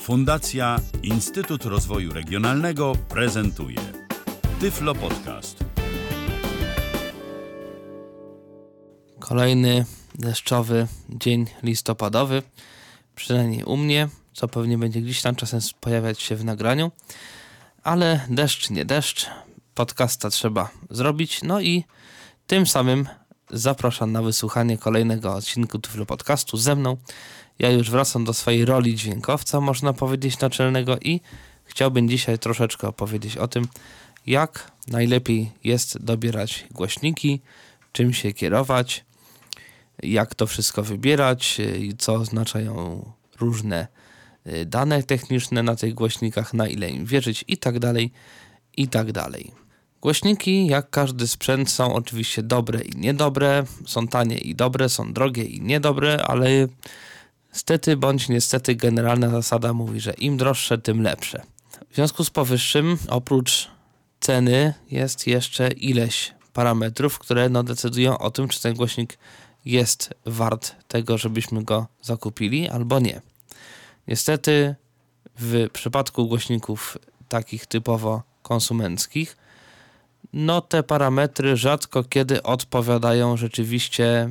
Fundacja 0.00 0.80
Instytut 1.02 1.64
Rozwoju 1.64 2.12
Regionalnego 2.12 2.92
prezentuje 3.08 3.80
Tyflo 4.60 4.94
Podcast. 4.94 5.64
Kolejny 9.18 9.84
deszczowy 10.14 10.86
dzień 11.08 11.46
listopadowy, 11.62 12.42
przynajmniej 13.14 13.64
u 13.64 13.76
mnie, 13.76 14.08
co 14.32 14.48
pewnie 14.48 14.78
będzie 14.78 15.00
gdzieś 15.00 15.22
tam 15.22 15.34
czasem 15.34 15.60
pojawiać 15.80 16.22
się 16.22 16.36
w 16.36 16.44
nagraniu, 16.44 16.90
ale 17.82 18.26
deszcz 18.28 18.70
nie 18.70 18.84
deszcz, 18.84 19.26
podcasta 19.74 20.30
trzeba 20.30 20.70
zrobić, 20.90 21.42
no 21.42 21.60
i 21.60 21.84
tym 22.46 22.66
samym 22.66 23.08
zapraszam 23.50 24.12
na 24.12 24.22
wysłuchanie 24.22 24.78
kolejnego 24.78 25.34
odcinku 25.34 25.78
Tyflo 25.78 26.06
Podcastu 26.06 26.56
ze 26.56 26.76
mną. 26.76 26.96
Ja 27.60 27.70
już 27.70 27.90
wracam 27.90 28.24
do 28.24 28.34
swojej 28.34 28.64
roli 28.64 28.94
dźwiękowca, 28.94 29.60
można 29.60 29.92
powiedzieć, 29.92 30.40
naczelnego 30.40 30.98
i 30.98 31.20
chciałbym 31.64 32.08
dzisiaj 32.08 32.38
troszeczkę 32.38 32.88
opowiedzieć 32.88 33.36
o 33.36 33.48
tym, 33.48 33.68
jak 34.26 34.72
najlepiej 34.88 35.50
jest 35.64 36.04
dobierać 36.04 36.66
głośniki, 36.70 37.40
czym 37.92 38.12
się 38.12 38.32
kierować, 38.32 39.04
jak 40.02 40.34
to 40.34 40.46
wszystko 40.46 40.82
wybierać, 40.82 41.60
i 41.78 41.96
co 41.96 42.14
oznaczają 42.14 43.04
różne 43.40 43.86
y, 44.46 44.66
dane 44.66 45.02
techniczne 45.02 45.62
na 45.62 45.76
tych 45.76 45.94
głośnikach, 45.94 46.54
na 46.54 46.68
ile 46.68 46.90
im 46.90 47.06
wierzyć 47.06 47.44
i 47.48 47.56
tak 47.56 47.78
dalej, 47.78 48.12
i 48.76 48.88
tak 48.88 49.12
dalej. 49.12 49.52
Głośniki, 50.00 50.66
jak 50.66 50.90
każdy 50.90 51.28
sprzęt, 51.28 51.70
są 51.70 51.94
oczywiście 51.94 52.42
dobre 52.42 52.80
i 52.80 52.96
niedobre, 52.96 53.64
są 53.86 54.08
tanie 54.08 54.38
i 54.38 54.54
dobre, 54.54 54.88
są 54.88 55.12
drogie 55.12 55.44
i 55.44 55.60
niedobre, 55.60 56.24
ale 56.26 56.68
Stety 57.52 57.96
bądź 57.96 58.28
niestety 58.28 58.74
generalna 58.74 59.28
zasada 59.28 59.72
mówi, 59.72 60.00
że 60.00 60.12
im 60.12 60.36
droższe, 60.36 60.78
tym 60.78 61.02
lepsze. 61.02 61.42
W 61.90 61.94
związku 61.94 62.24
z 62.24 62.30
powyższym, 62.30 62.98
oprócz 63.08 63.68
ceny 64.20 64.74
jest 64.90 65.26
jeszcze 65.26 65.68
ileś 65.68 66.34
parametrów, 66.52 67.18
które 67.18 67.48
no, 67.48 67.62
decydują 67.62 68.18
o 68.18 68.30
tym, 68.30 68.48
czy 68.48 68.62
ten 68.62 68.74
głośnik 68.74 69.18
jest 69.64 70.14
wart 70.26 70.74
tego, 70.88 71.18
żebyśmy 71.18 71.64
go 71.64 71.86
zakupili, 72.02 72.68
albo 72.68 73.00
nie. 73.00 73.20
Niestety 74.08 74.74
w 75.38 75.68
przypadku 75.72 76.26
głośników 76.26 76.98
takich 77.28 77.66
typowo 77.66 78.22
konsumenckich, 78.42 79.36
no 80.32 80.60
te 80.60 80.82
parametry 80.82 81.56
rzadko 81.56 82.04
kiedy 82.04 82.42
odpowiadają 82.42 83.36
rzeczywiście 83.36 84.30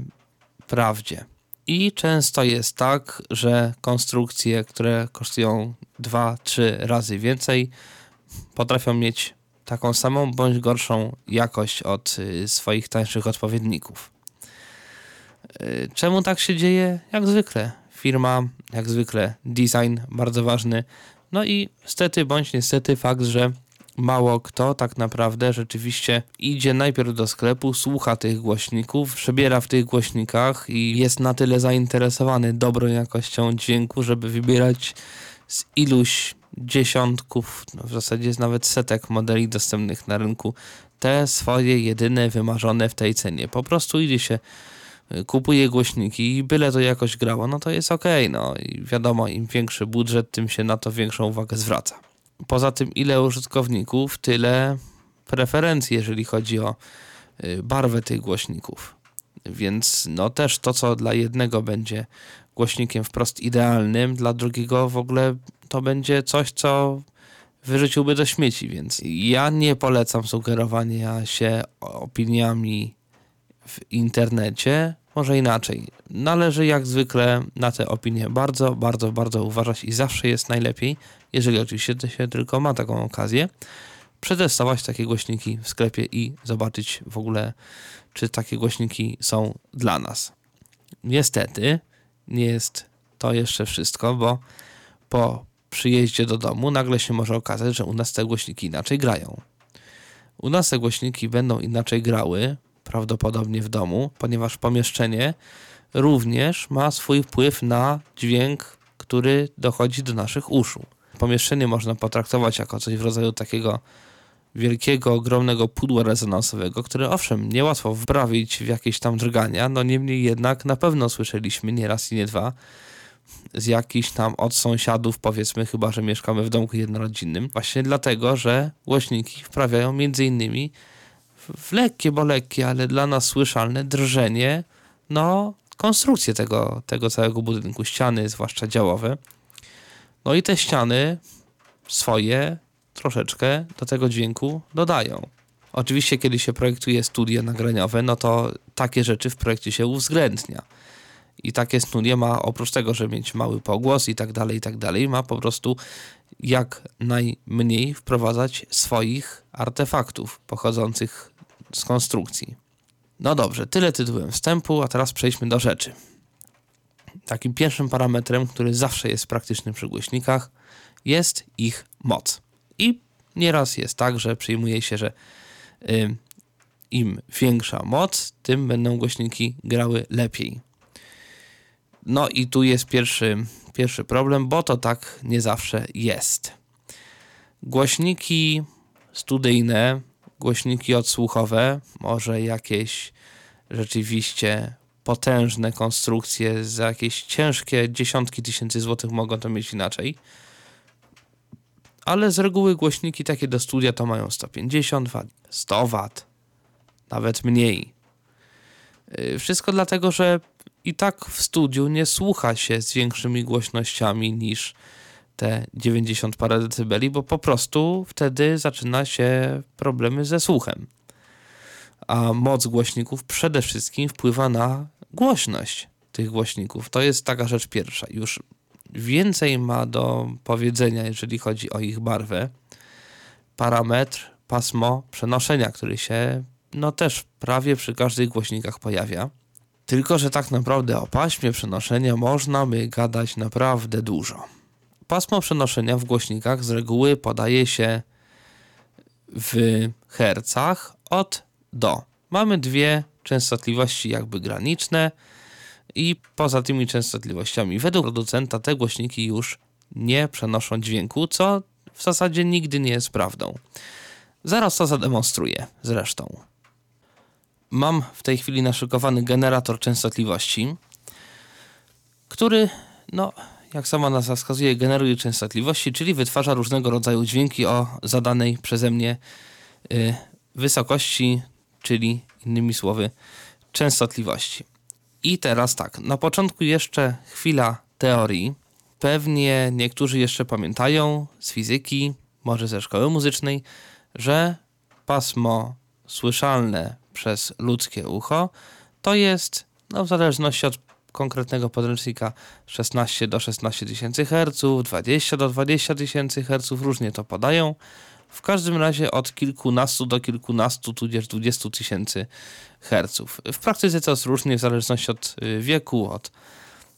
prawdzie. 0.67 1.25
I 1.69 1.91
często 1.91 2.43
jest 2.43 2.75
tak, 2.75 3.21
że 3.29 3.73
konstrukcje, 3.81 4.63
które 4.63 5.07
kosztują 5.11 5.73
2-3 6.01 6.61
razy 6.79 7.19
więcej, 7.19 7.69
potrafią 8.55 8.93
mieć 8.93 9.33
taką 9.65 9.93
samą 9.93 10.31
bądź 10.31 10.59
gorszą 10.59 11.15
jakość 11.27 11.83
od 11.83 12.15
y, 12.19 12.47
swoich 12.47 12.89
tańszych 12.89 13.27
odpowiedników. 13.27 14.11
Y, 15.61 15.89
czemu 15.93 16.21
tak 16.21 16.39
się 16.39 16.55
dzieje? 16.55 16.99
Jak 17.11 17.27
zwykle. 17.27 17.71
Firma, 17.91 18.41
jak 18.73 18.89
zwykle 18.89 19.33
design 19.45 19.97
bardzo 20.11 20.43
ważny. 20.43 20.83
No 21.31 21.45
i 21.45 21.69
stety 21.85 22.25
bądź 22.25 22.53
niestety 22.53 22.95
fakt, 22.95 23.21
że 23.21 23.51
mało 23.99 24.39
kto 24.39 24.73
tak 24.73 24.97
naprawdę 24.97 25.53
rzeczywiście 25.53 26.23
idzie 26.39 26.73
najpierw 26.73 27.13
do 27.13 27.27
sklepu, 27.27 27.73
słucha 27.73 28.15
tych 28.15 28.39
głośników, 28.39 29.15
przebiera 29.15 29.61
w 29.61 29.67
tych 29.67 29.85
głośnikach 29.85 30.65
i 30.69 30.97
jest 30.97 31.19
na 31.19 31.33
tyle 31.33 31.59
zainteresowany 31.59 32.53
dobrą 32.53 32.87
jakością 32.87 33.53
dźwięku, 33.53 34.03
żeby 34.03 34.29
wybierać 34.29 34.95
z 35.47 35.65
iluś 35.75 36.35
dziesiątków, 36.57 37.65
no 37.73 37.83
w 37.83 37.91
zasadzie 37.91 38.27
jest 38.27 38.39
nawet 38.39 38.65
setek 38.65 39.09
modeli 39.09 39.47
dostępnych 39.47 40.07
na 40.07 40.17
rynku, 40.17 40.53
te 40.99 41.27
swoje 41.27 41.79
jedyne 41.79 42.29
wymarzone 42.29 42.89
w 42.89 42.95
tej 42.95 43.15
cenie. 43.15 43.47
Po 43.47 43.63
prostu 43.63 43.99
idzie 43.99 44.19
się, 44.19 44.39
y, 45.11 45.25
kupuje 45.25 45.69
głośniki 45.69 46.37
i 46.37 46.43
byle 46.43 46.71
to 46.71 46.79
jakoś 46.79 47.17
grało, 47.17 47.47
no 47.47 47.59
to 47.59 47.69
jest 47.69 47.91
ok, 47.91 48.03
no 48.29 48.55
i 48.55 48.83
wiadomo, 48.83 49.27
im 49.27 49.45
większy 49.45 49.85
budżet, 49.85 50.31
tym 50.31 50.49
się 50.49 50.63
na 50.63 50.77
to 50.77 50.91
większą 50.91 51.25
uwagę 51.25 51.57
zwraca. 51.57 52.08
Poza 52.47 52.71
tym, 52.71 52.93
ile 52.93 53.21
użytkowników, 53.21 54.17
tyle 54.17 54.77
preferencji, 55.25 55.95
jeżeli 55.95 56.23
chodzi 56.23 56.59
o 56.59 56.75
y, 57.43 57.63
barwę 57.63 58.01
tych 58.01 58.21
głośników. 58.21 58.95
Więc 59.45 60.07
no 60.09 60.29
też 60.29 60.59
to, 60.59 60.73
co 60.73 60.95
dla 60.95 61.13
jednego 61.13 61.61
będzie 61.61 62.05
głośnikiem 62.55 63.03
wprost 63.03 63.39
idealnym, 63.39 64.15
dla 64.15 64.33
drugiego 64.33 64.89
w 64.89 64.97
ogóle 64.97 65.35
to 65.67 65.81
będzie 65.81 66.23
coś, 66.23 66.51
co 66.51 67.01
wyrzuciłby 67.65 68.15
do 68.15 68.25
śmieci, 68.25 68.69
więc 68.69 69.01
ja 69.03 69.49
nie 69.49 69.75
polecam 69.75 70.23
sugerowania 70.23 71.25
się 71.25 71.61
opiniami 71.81 72.95
w 73.67 73.79
internecie. 73.91 74.95
Może 75.19 75.37
inaczej. 75.37 75.87
Należy 76.09 76.65
jak 76.65 76.87
zwykle 76.87 77.43
na 77.55 77.71
te 77.71 77.87
opinie 77.87 78.29
bardzo, 78.29 78.75
bardzo, 78.75 79.11
bardzo 79.11 79.43
uważać 79.43 79.83
i 79.83 79.91
zawsze 79.91 80.27
jest 80.27 80.49
najlepiej, 80.49 80.97
jeżeli 81.33 81.59
oczywiście 81.59 81.95
się 82.17 82.27
tylko 82.27 82.59
ma 82.59 82.73
taką 82.73 83.03
okazję, 83.03 83.49
przetestować 84.21 84.83
takie 84.83 85.05
głośniki 85.05 85.57
w 85.57 85.67
sklepie 85.67 86.05
i 86.11 86.33
zobaczyć 86.43 87.01
w 87.07 87.17
ogóle, 87.17 87.53
czy 88.13 88.29
takie 88.29 88.57
głośniki 88.57 89.17
są 89.21 89.57
dla 89.73 89.99
nas. 89.99 90.31
Niestety, 91.03 91.79
nie 92.27 92.45
jest 92.45 92.85
to 93.17 93.33
jeszcze 93.33 93.65
wszystko, 93.65 94.15
bo 94.15 94.39
po 95.09 95.45
przyjeździe 95.69 96.25
do 96.25 96.37
domu 96.37 96.71
nagle 96.71 96.99
się 96.99 97.13
może 97.13 97.35
okazać, 97.35 97.75
że 97.75 97.85
u 97.85 97.93
nas 97.93 98.13
te 98.13 98.25
głośniki 98.25 98.67
inaczej 98.67 98.97
grają. 98.97 99.41
U 100.37 100.49
nas 100.49 100.69
te 100.69 100.79
głośniki 100.79 101.29
będą 101.29 101.59
inaczej 101.59 102.01
grały, 102.01 102.57
prawdopodobnie 102.89 103.61
w 103.61 103.69
domu, 103.69 104.09
ponieważ 104.17 104.57
pomieszczenie 104.57 105.33
również 105.93 106.69
ma 106.69 106.91
swój 106.91 107.23
wpływ 107.23 107.61
na 107.61 107.99
dźwięk, 108.17 108.77
który 108.97 109.49
dochodzi 109.57 110.03
do 110.03 110.13
naszych 110.13 110.51
uszu. 110.51 110.85
Pomieszczenie 111.19 111.67
można 111.67 111.95
potraktować 111.95 112.59
jako 112.59 112.79
coś 112.79 112.95
w 112.95 113.01
rodzaju 113.01 113.31
takiego 113.31 113.79
wielkiego, 114.55 115.13
ogromnego 115.13 115.67
pudła 115.67 116.03
rezonansowego, 116.03 116.83
które 116.83 117.09
owszem, 117.09 117.49
niełatwo 117.49 117.95
wprawić 117.95 118.57
w 118.57 118.67
jakieś 118.67 118.99
tam 118.99 119.17
drgania, 119.17 119.69
no 119.69 119.83
niemniej 119.83 120.23
jednak 120.23 120.65
na 120.65 120.75
pewno 120.75 121.09
słyszeliśmy 121.09 121.71
nie 121.71 121.87
raz 121.87 122.11
i 122.11 122.15
nie 122.15 122.25
dwa 122.25 122.53
z 123.53 123.65
jakichś 123.65 124.11
tam 124.11 124.33
od 124.37 124.55
sąsiadów, 124.55 125.19
powiedzmy, 125.19 125.65
chyba 125.65 125.91
że 125.91 126.01
mieszkamy 126.01 126.43
w 126.43 126.49
domku 126.49 126.77
jednorodzinnym, 126.77 127.49
właśnie 127.53 127.83
dlatego, 127.83 128.35
że 128.35 128.71
głośniki 128.85 129.43
wprawiają 129.43 129.93
między 129.93 130.25
innymi 130.25 130.71
w 131.57 131.71
lekkie, 131.71 132.11
bo 132.11 132.23
lekkie, 132.23 132.67
ale 132.67 132.87
dla 132.87 133.07
nas 133.07 133.25
słyszalne 133.25 133.83
drżenie, 133.83 134.63
no, 135.09 135.53
konstrukcję 135.77 136.33
tego, 136.33 136.81
tego 136.85 137.09
całego 137.09 137.41
budynku, 137.41 137.85
ściany, 137.85 138.29
zwłaszcza 138.29 138.67
działowe. 138.67 139.17
No 140.25 140.33
i 140.33 140.43
te 140.43 140.57
ściany 140.57 141.17
swoje 141.87 142.57
troszeczkę 142.93 143.65
do 143.79 143.85
tego 143.85 144.09
dźwięku 144.09 144.61
dodają. 144.73 145.27
Oczywiście, 145.73 146.17
kiedy 146.17 146.39
się 146.39 146.53
projektuje 146.53 147.03
studia 147.03 147.41
nagraniowe, 147.41 148.01
no 148.01 148.15
to 148.15 148.51
takie 148.75 149.03
rzeczy 149.03 149.29
w 149.29 149.35
projekcie 149.35 149.71
się 149.71 149.85
uwzględnia. 149.85 150.61
I 151.43 151.53
takie 151.53 151.81
studia 151.81 152.17
ma, 152.17 152.41
oprócz 152.41 152.71
tego, 152.71 152.93
że 152.93 153.07
mieć 153.07 153.33
mały 153.33 153.61
pogłos 153.61 154.09
i 154.09 154.15
tak 154.15 154.31
dalej, 154.31 154.57
i 154.57 154.61
tak 154.61 154.77
dalej, 154.77 155.09
ma 155.09 155.23
po 155.23 155.37
prostu 155.37 155.75
jak 156.39 156.81
najmniej 156.99 157.93
wprowadzać 157.93 158.65
swoich 158.69 159.43
artefaktów 159.51 160.39
pochodzących 160.47 161.31
z 161.73 161.85
konstrukcji. 161.85 162.55
No 163.19 163.35
dobrze, 163.35 163.67
tyle 163.67 163.91
tytułem 163.91 164.31
wstępu, 164.31 164.81
a 164.83 164.87
teraz 164.87 165.13
przejdźmy 165.13 165.49
do 165.49 165.59
rzeczy. 165.59 165.93
Takim 167.25 167.53
pierwszym 167.53 167.89
parametrem, 167.89 168.47
który 168.47 168.73
zawsze 168.73 169.09
jest 169.09 169.27
praktyczny 169.27 169.73
przy 169.73 169.87
głośnikach, 169.87 170.51
jest 171.05 171.43
ich 171.57 171.85
moc. 172.03 172.41
I 172.79 172.99
nieraz 173.35 173.77
jest 173.77 173.97
tak, 173.97 174.19
że 174.19 174.35
przyjmuje 174.35 174.81
się, 174.81 174.97
że 174.97 175.13
y, 175.89 176.15
im 176.91 177.21
większa 177.41 177.83
moc, 177.83 178.33
tym 178.43 178.67
będą 178.67 178.97
głośniki 178.97 179.55
grały 179.63 180.05
lepiej. 180.09 180.59
No 182.05 182.29
i 182.29 182.47
tu 182.47 182.63
jest 182.63 182.85
pierwszy, 182.85 183.45
pierwszy 183.73 184.03
problem, 184.03 184.47
bo 184.47 184.63
to 184.63 184.77
tak 184.77 185.19
nie 185.23 185.41
zawsze 185.41 185.85
jest. 185.93 186.53
Głośniki 187.63 188.63
studyjne, 189.13 190.01
głośniki 190.39 190.95
odsłuchowe, 190.95 191.79
może 191.99 192.41
jakieś 192.41 193.13
rzeczywiście 193.69 194.73
potężne 195.03 195.71
konstrukcje 195.71 196.63
za 196.65 196.85
jakieś 196.85 197.21
ciężkie 197.21 197.89
dziesiątki 197.89 198.41
tysięcy 198.41 198.81
złotych 198.81 199.11
mogą 199.11 199.39
to 199.39 199.49
mieć 199.49 199.73
inaczej. 199.73 200.15
Ale 202.05 202.31
z 202.31 202.39
reguły 202.39 202.75
głośniki 202.75 203.23
takie 203.23 203.47
do 203.47 203.59
studia 203.59 203.93
to 203.93 204.05
mają 204.05 204.29
150 204.29 205.09
W, 205.09 205.27
100 205.49 205.87
W, 205.87 206.09
nawet 207.11 207.43
mniej. 207.43 207.93
Y, 209.19 209.39
wszystko 209.39 209.71
dlatego, 209.71 210.11
że 210.11 210.39
i 210.83 210.95
tak 210.95 211.25
w 211.25 211.41
studiu 211.41 211.87
nie 211.87 212.05
słucha 212.05 212.55
się 212.55 212.81
z 212.81 212.93
większymi 212.93 213.43
głośnościami 213.43 214.33
niż 214.33 214.73
te 215.39 215.65
90 215.73 216.35
parę 216.35 216.59
decybeli, 216.59 217.09
bo 217.09 217.23
po 217.23 217.37
prostu 217.37 218.05
wtedy 218.07 218.57
zaczyna 218.57 219.05
się 219.05 219.61
problemy 219.77 220.25
ze 220.25 220.39
słuchem. 220.39 220.87
A 222.07 222.33
moc 222.33 222.67
głośników 222.67 223.23
przede 223.23 223.61
wszystkim 223.61 224.09
wpływa 224.09 224.49
na 224.49 224.87
głośność 225.13 225.87
tych 226.11 226.29
głośników. 226.29 226.89
To 226.89 227.01
jest 227.01 227.25
taka 227.25 227.47
rzecz 227.47 227.67
pierwsza. 227.67 228.07
Już 228.09 228.39
więcej 228.89 229.59
ma 229.59 229.85
do 229.85 230.29
powiedzenia, 230.43 231.03
jeżeli 231.03 231.37
chodzi 231.37 231.69
o 231.69 231.79
ich 231.79 231.99
barwę. 231.99 232.49
Parametr, 233.55 234.31
pasmo 234.47 235.03
przenoszenia, 235.11 235.71
który 235.71 235.97
się 235.97 236.43
no 236.73 236.91
też 236.91 237.23
prawie 237.39 237.75
przy 237.75 237.95
każdych 237.95 238.29
głośnikach 238.29 238.79
pojawia. 238.79 239.29
Tylko, 239.85 240.17
że 240.17 240.29
tak 240.29 240.51
naprawdę 240.51 240.97
o 240.97 241.07
paśmie 241.07 241.51
przenoszenia 241.51 242.15
można 242.15 242.65
by 242.65 242.87
gadać 242.87 243.37
naprawdę 243.37 244.01
dużo. 244.01 244.58
Pasmo 245.09 245.41
przenoszenia 245.41 245.97
w 245.97 246.03
głośnikach 246.03 246.63
z 246.63 246.69
reguły 246.69 247.17
podaje 247.17 247.65
się 247.65 248.01
w 249.27 249.55
hercach 250.07 250.95
od 251.09 251.43
do. 251.73 252.01
Mamy 252.29 252.57
dwie 252.57 253.03
częstotliwości 253.23 254.09
jakby 254.09 254.39
graniczne 254.39 255.11
i 255.95 256.15
poza 256.35 256.61
tymi 256.61 256.87
częstotliwościami 256.87 257.79
według 257.79 258.05
producenta 258.05 258.59
te 258.59 258.75
głośniki 258.75 259.25
już 259.25 259.59
nie 259.95 260.27
przenoszą 260.27 260.81
dźwięku, 260.81 261.27
co 261.27 261.61
w 261.93 262.03
zasadzie 262.03 262.45
nigdy 262.45 262.79
nie 262.79 262.91
jest 262.91 263.09
prawdą. 263.09 263.55
Zaraz 264.43 264.77
to 264.77 264.87
zademonstruję 264.87 265.67
zresztą. 265.81 266.39
Mam 267.69 268.03
w 268.13 268.23
tej 268.23 268.37
chwili 268.37 268.61
naszykowany 268.61 269.23
generator 269.23 269.79
częstotliwości, 269.79 270.75
który, 272.27 272.69
no, 273.13 273.33
jak 273.73 273.87
sama 273.87 274.09
nazwa 274.09 274.35
wskazuje, 274.35 274.75
generuje 274.75 275.15
częstotliwości, 275.15 275.93
czyli 275.93 276.13
wytwarza 276.13 276.53
różnego 276.53 276.89
rodzaju 276.89 277.25
dźwięki 277.25 277.65
o 277.65 277.87
zadanej 278.03 278.57
przeze 278.57 278.91
mnie 278.91 279.17
y, 279.93 280.15
wysokości, 280.55 281.41
czyli 281.81 282.21
innymi 282.45 282.73
słowy 282.73 283.11
częstotliwości. 283.71 284.63
I 285.23 285.37
teraz 285.37 285.75
tak, 285.75 285.99
na 285.99 286.17
początku 286.17 286.63
jeszcze 286.63 287.15
chwila 287.25 287.81
teorii. 287.97 288.53
Pewnie 288.99 289.69
niektórzy 289.71 290.19
jeszcze 290.19 290.45
pamiętają 290.45 291.27
z 291.39 291.51
fizyki, 291.51 292.13
może 292.43 292.67
ze 292.67 292.81
szkoły 292.81 293.09
muzycznej, 293.09 293.63
że 294.15 294.55
pasmo 295.05 295.75
słyszalne 296.07 296.95
przez 297.13 297.53
ludzkie 297.59 298.07
ucho 298.07 298.49
to 299.01 299.15
jest, 299.15 299.65
no 299.89 300.05
w 300.05 300.07
zależności 300.07 300.65
od 300.65 300.88
konkretnego 301.11 301.69
podręcznika, 301.69 302.33
16 302.67 303.27
do 303.27 303.39
16 303.39 303.85
tysięcy 303.85 304.25
Hz, 304.25 304.83
20 304.83 305.37
do 305.37 305.49
20 305.49 305.95
tysięcy 305.95 306.43
Hz, 306.43 306.71
różnie 306.71 307.11
to 307.11 307.23
podają. 307.23 307.75
W 308.29 308.41
każdym 308.41 308.77
razie 308.77 309.11
od 309.11 309.35
kilkunastu 309.35 310.05
do 310.05 310.19
kilkunastu, 310.19 310.93
tudzież 310.93 311.27
20 311.27 311.69
tysięcy 311.69 312.25
herców. 312.81 313.41
W 313.53 313.59
praktyce 313.59 314.01
to 314.01 314.11
jest 314.11 314.25
różnie 314.25 314.57
w 314.57 314.61
zależności 314.61 315.11
od 315.11 315.35
y, 315.43 315.59
wieku, 315.59 316.11
od 316.11 316.31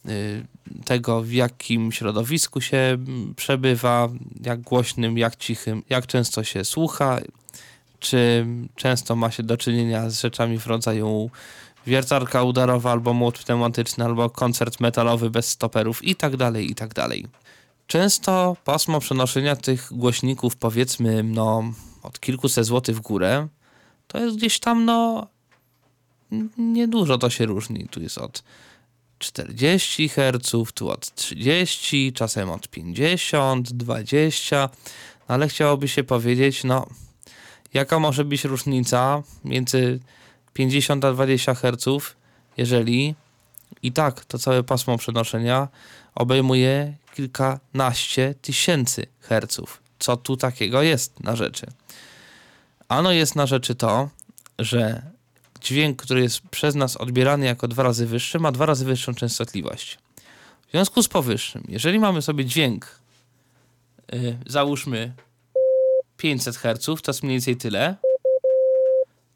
y, 0.06 0.46
tego, 0.86 1.22
w 1.22 1.32
jakim 1.32 1.92
środowisku 1.92 2.62
się 2.62 2.98
przebywa, 3.36 4.10
jak 4.42 4.62
głośnym, 4.62 5.18
jak 5.18 5.36
cichym, 5.36 5.84
jak 5.90 6.08
często 6.08 6.44
się 6.44 6.66
słucha, 6.66 7.20
czy 8.00 8.46
często 8.76 9.16
ma 9.16 9.32
się 9.32 9.44
do 9.44 9.58
czynienia 9.58 10.10
z 10.10 10.22
rzeczami 10.22 10.60
w 10.60 10.68
rodzaju 10.68 11.30
wiertarka 11.88 12.44
udarowa, 12.44 12.92
albo 12.92 13.14
młot 13.14 13.44
pneumatyczny, 13.44 14.06
albo 14.06 14.30
koncert 14.30 14.80
metalowy 14.80 15.30
bez 15.30 15.50
stoperów 15.50 16.04
i 16.04 16.16
tak 16.16 16.38
dalej, 16.38 16.72
i 16.72 16.76
tak 16.76 16.94
dalej. 16.94 17.28
Często 17.88 18.58
pasmo 18.66 19.00
przenoszenia 19.00 19.56
tych 19.56 19.94
głośników, 19.94 20.56
powiedzmy, 20.56 21.24
no, 21.24 21.64
od 22.04 22.20
kilkuset 22.20 22.66
złotych 22.66 22.96
w 22.96 23.02
górę, 23.02 23.48
to 24.08 24.18
jest 24.18 24.38
gdzieś 24.38 24.60
tam, 24.60 24.86
no, 24.86 25.28
niedużo 26.58 27.18
to 27.18 27.30
się 27.30 27.46
różni. 27.46 27.88
Tu 27.88 28.02
jest 28.02 28.18
od 28.18 28.44
40 29.20 30.10
Hz, 30.10 30.74
tu 30.74 30.90
od 30.90 31.16
30, 31.16 32.14
czasem 32.14 32.50
od 32.50 32.68
50, 32.68 33.72
20, 33.72 34.70
ale 35.28 35.48
chciałoby 35.48 35.88
się 35.88 36.04
powiedzieć, 36.04 36.64
no, 36.64 36.88
jaka 37.74 38.00
może 38.00 38.26
być 38.26 38.44
różnica 38.44 39.24
między 39.46 40.00
50 40.54 41.06
a 41.06 41.14
20 41.14 41.56
Hz, 41.56 42.16
jeżeli 42.58 43.16
i 43.84 43.92
tak 43.92 44.26
to 44.26 44.40
całe 44.40 44.64
pasmo 44.64 44.98
przenoszenia 44.98 45.68
obejmuje 46.16 46.96
kilkanaście 47.16 48.36
tysięcy 48.42 49.06
herców. 49.20 49.82
Co 50.00 50.18
tu 50.18 50.38
takiego 50.38 50.82
jest 50.82 51.20
na 51.20 51.36
rzeczy? 51.36 51.68
Ano 52.88 53.12
jest 53.12 53.36
na 53.36 53.46
rzeczy 53.46 53.76
to, 53.76 54.10
że 54.60 55.02
dźwięk, 55.62 56.02
który 56.02 56.22
jest 56.22 56.42
przez 56.42 56.76
nas 56.76 56.98
odbierany 56.98 57.46
jako 57.46 57.68
dwa 57.68 57.84
razy 57.84 58.06
wyższy, 58.06 58.40
ma 58.40 58.52
dwa 58.52 58.66
razy 58.66 58.86
wyższą 58.86 59.14
częstotliwość. 59.14 60.00
W 60.68 60.72
związku 60.72 61.04
z 61.04 61.08
powyższym, 61.08 61.64
jeżeli 61.68 62.00
mamy 62.00 62.22
sobie 62.22 62.46
dźwięk, 62.46 63.00
yy, 64.12 64.38
załóżmy 64.48 65.14
500 66.18 66.58
Hz, 66.58 67.02
to 67.02 67.12
jest 67.12 67.24
mniej 67.24 67.36
więcej 67.36 67.58
tyle, 67.58 67.96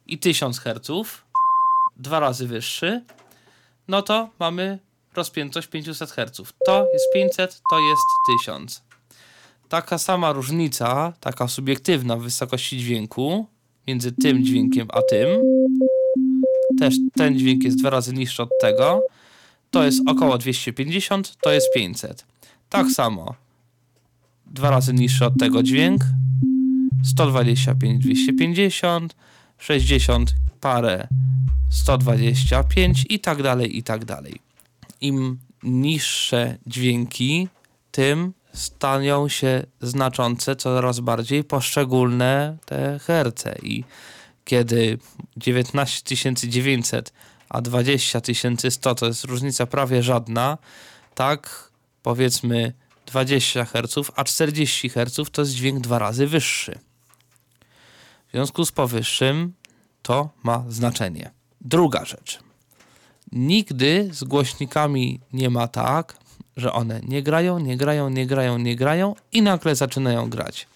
i 0.07 0.19
1000 0.19 0.59
Hz, 0.59 1.07
dwa 1.97 2.19
razy 2.19 2.47
wyższy, 2.47 3.03
no 3.87 4.01
to 4.01 4.29
mamy 4.39 4.79
rozpiętość 5.15 5.67
500 5.67 6.11
Hz. 6.11 6.53
To 6.65 6.87
jest 6.93 7.05
500, 7.13 7.61
to 7.69 7.79
jest 7.79 8.03
1000. 8.45 8.83
Taka 9.69 9.97
sama 9.97 10.31
różnica, 10.31 11.13
taka 11.19 11.47
subiektywna 11.47 12.17
w 12.17 12.21
wysokości 12.21 12.77
dźwięku 12.77 13.47
między 13.87 14.11
tym 14.11 14.45
dźwiękiem 14.45 14.87
a 14.93 15.01
tym, 15.01 15.27
też 16.79 16.95
ten 17.15 17.39
dźwięk 17.39 17.63
jest 17.63 17.77
dwa 17.77 17.89
razy 17.89 18.13
niższy 18.13 18.43
od 18.43 18.49
tego, 18.61 19.03
to 19.71 19.83
jest 19.83 20.01
około 20.07 20.37
250, 20.37 21.37
to 21.41 21.51
jest 21.51 21.67
500. 21.73 22.25
Tak 22.69 22.91
samo 22.91 23.35
dwa 24.45 24.69
razy 24.69 24.93
niższy 24.93 25.25
od 25.25 25.37
tego 25.39 25.63
dźwięk, 25.63 26.01
125, 27.03 28.03
250, 28.03 29.15
60 29.57 30.35
parę 30.61 31.07
125 31.69 33.05
i 33.09 33.19
tak 33.19 33.43
dalej, 33.43 33.77
i 33.77 33.83
tak 33.83 34.05
dalej. 34.05 34.39
Im 35.01 35.39
niższe 35.63 36.57
dźwięki, 36.67 37.47
tym 37.91 38.33
stają 38.53 39.29
się 39.29 39.63
znaczące 39.81 40.55
coraz 40.55 40.99
bardziej 40.99 41.43
poszczególne 41.43 42.57
te 42.65 42.99
herce 42.99 43.55
i 43.63 43.83
kiedy 44.45 44.97
19900 45.37 47.13
a 47.49 47.61
20100 47.61 48.95
to 48.95 49.05
jest 49.05 49.23
różnica 49.23 49.65
prawie 49.65 50.03
żadna, 50.03 50.57
tak 51.15 51.71
powiedzmy 52.03 52.73
20 53.05 53.65
Hz, 53.65 54.11
a 54.15 54.23
40 54.23 54.89
Hz 54.89 55.31
to 55.31 55.41
jest 55.41 55.53
dźwięk 55.53 55.79
dwa 55.79 55.99
razy 55.99 56.27
wyższy. 56.27 56.79
W 58.35 58.37
związku 58.37 58.65
z 58.65 58.71
powyższym 58.71 59.53
to 60.01 60.29
ma 60.43 60.63
znaczenie. 60.69 61.31
Druga 61.61 62.05
rzecz. 62.05 62.39
Nigdy 63.31 64.09
z 64.11 64.23
głośnikami 64.23 65.19
nie 65.33 65.49
ma 65.49 65.67
tak, 65.67 66.17
że 66.57 66.73
one 66.73 67.01
nie 67.03 67.23
grają, 67.23 67.59
nie 67.59 67.77
grają, 67.77 68.09
nie 68.09 68.25
grają, 68.27 68.57
nie 68.57 68.75
grają 68.75 69.15
i 69.31 69.41
nagle 69.41 69.75
zaczynają 69.75 70.29
grać. 70.29 70.67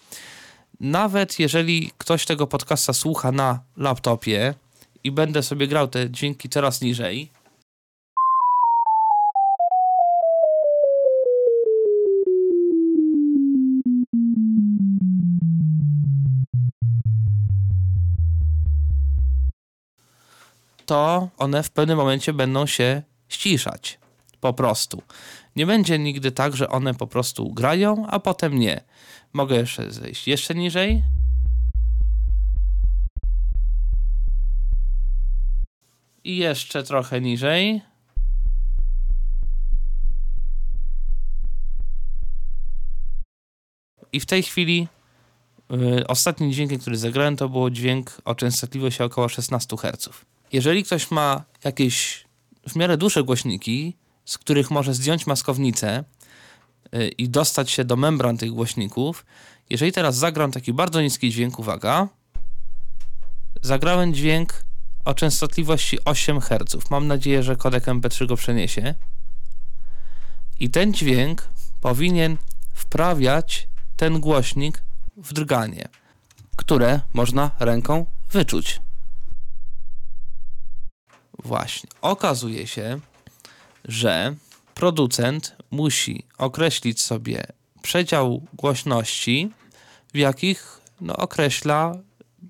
Nawet 0.80 1.38
jeżeli 1.38 1.90
ktoś 1.98 2.24
tego 2.24 2.46
podcasta 2.46 2.92
słucha 2.92 3.32
na 3.32 3.60
laptopie 3.76 4.54
i 5.04 5.10
będę 5.12 5.42
sobie 5.42 5.68
grał 5.68 5.88
te 5.88 6.10
dźwięki 6.10 6.48
coraz 6.48 6.80
niżej, 6.80 7.30
to 20.90 21.28
one 21.36 21.62
w 21.62 21.70
pewnym 21.70 21.96
momencie 21.96 22.32
będą 22.32 22.66
się 22.66 23.02
ściszać. 23.28 23.98
Po 24.40 24.52
prostu. 24.52 25.02
Nie 25.56 25.66
będzie 25.66 25.98
nigdy 25.98 26.32
tak, 26.32 26.56
że 26.56 26.68
one 26.68 26.94
po 26.94 27.06
prostu 27.06 27.52
grają, 27.52 28.06
a 28.06 28.20
potem 28.20 28.58
nie. 28.58 28.80
Mogę 29.32 29.56
jeszcze 29.56 29.92
zejść 29.92 30.28
jeszcze 30.28 30.54
niżej. 30.54 31.02
I 36.24 36.36
jeszcze 36.36 36.82
trochę 36.82 37.20
niżej. 37.20 37.82
I 44.12 44.20
w 44.20 44.26
tej 44.26 44.42
chwili 44.42 44.88
yy, 45.70 46.06
ostatnim 46.06 46.52
dźwiękiem, 46.52 46.78
który 46.78 46.96
zagrałem, 46.96 47.36
to 47.36 47.48
był 47.48 47.70
dźwięk 47.70 48.20
o 48.24 48.34
częstotliwości 48.34 49.02
około 49.02 49.28
16 49.28 49.76
Hz 49.76 50.29
jeżeli 50.52 50.84
ktoś 50.84 51.10
ma 51.10 51.44
jakieś 51.64 52.24
w 52.68 52.76
miarę 52.76 52.96
duże 52.96 53.24
głośniki, 53.24 53.96
z 54.24 54.38
których 54.38 54.70
może 54.70 54.94
zdjąć 54.94 55.26
maskownicę, 55.26 56.04
y, 56.94 57.08
i 57.08 57.28
dostać 57.28 57.70
się 57.70 57.84
do 57.84 57.96
membran 57.96 58.36
tych 58.36 58.50
głośników, 58.50 59.26
jeżeli 59.70 59.92
teraz 59.92 60.16
zagram 60.16 60.52
taki 60.52 60.72
bardzo 60.72 61.02
niski 61.02 61.30
dźwięk, 61.30 61.58
uwaga, 61.58 62.08
zagrałem 63.62 64.14
dźwięk 64.14 64.64
o 65.04 65.14
częstotliwości 65.14 66.04
8 66.04 66.40
Hz. 66.40 66.90
Mam 66.90 67.06
nadzieję, 67.06 67.42
że 67.42 67.56
kodek 67.56 67.84
MP3 67.84 68.26
go 68.26 68.36
przeniesie. 68.36 68.94
I 70.58 70.70
ten 70.70 70.94
dźwięk 70.94 71.48
powinien 71.80 72.36
wprawiać 72.74 73.68
ten 73.96 74.20
głośnik 74.20 74.82
w 75.16 75.32
drganie, 75.32 75.88
które 76.56 77.00
można 77.12 77.50
ręką 77.58 78.06
wyczuć. 78.32 78.80
Właśnie. 81.44 81.90
Okazuje 82.02 82.66
się, 82.66 83.00
że 83.84 84.34
producent 84.74 85.56
musi 85.70 86.26
określić 86.38 87.02
sobie 87.02 87.46
przedział 87.82 88.46
głośności, 88.52 89.50
w 90.14 90.16
jakich 90.16 90.80
no, 91.00 91.16
określa 91.16 91.92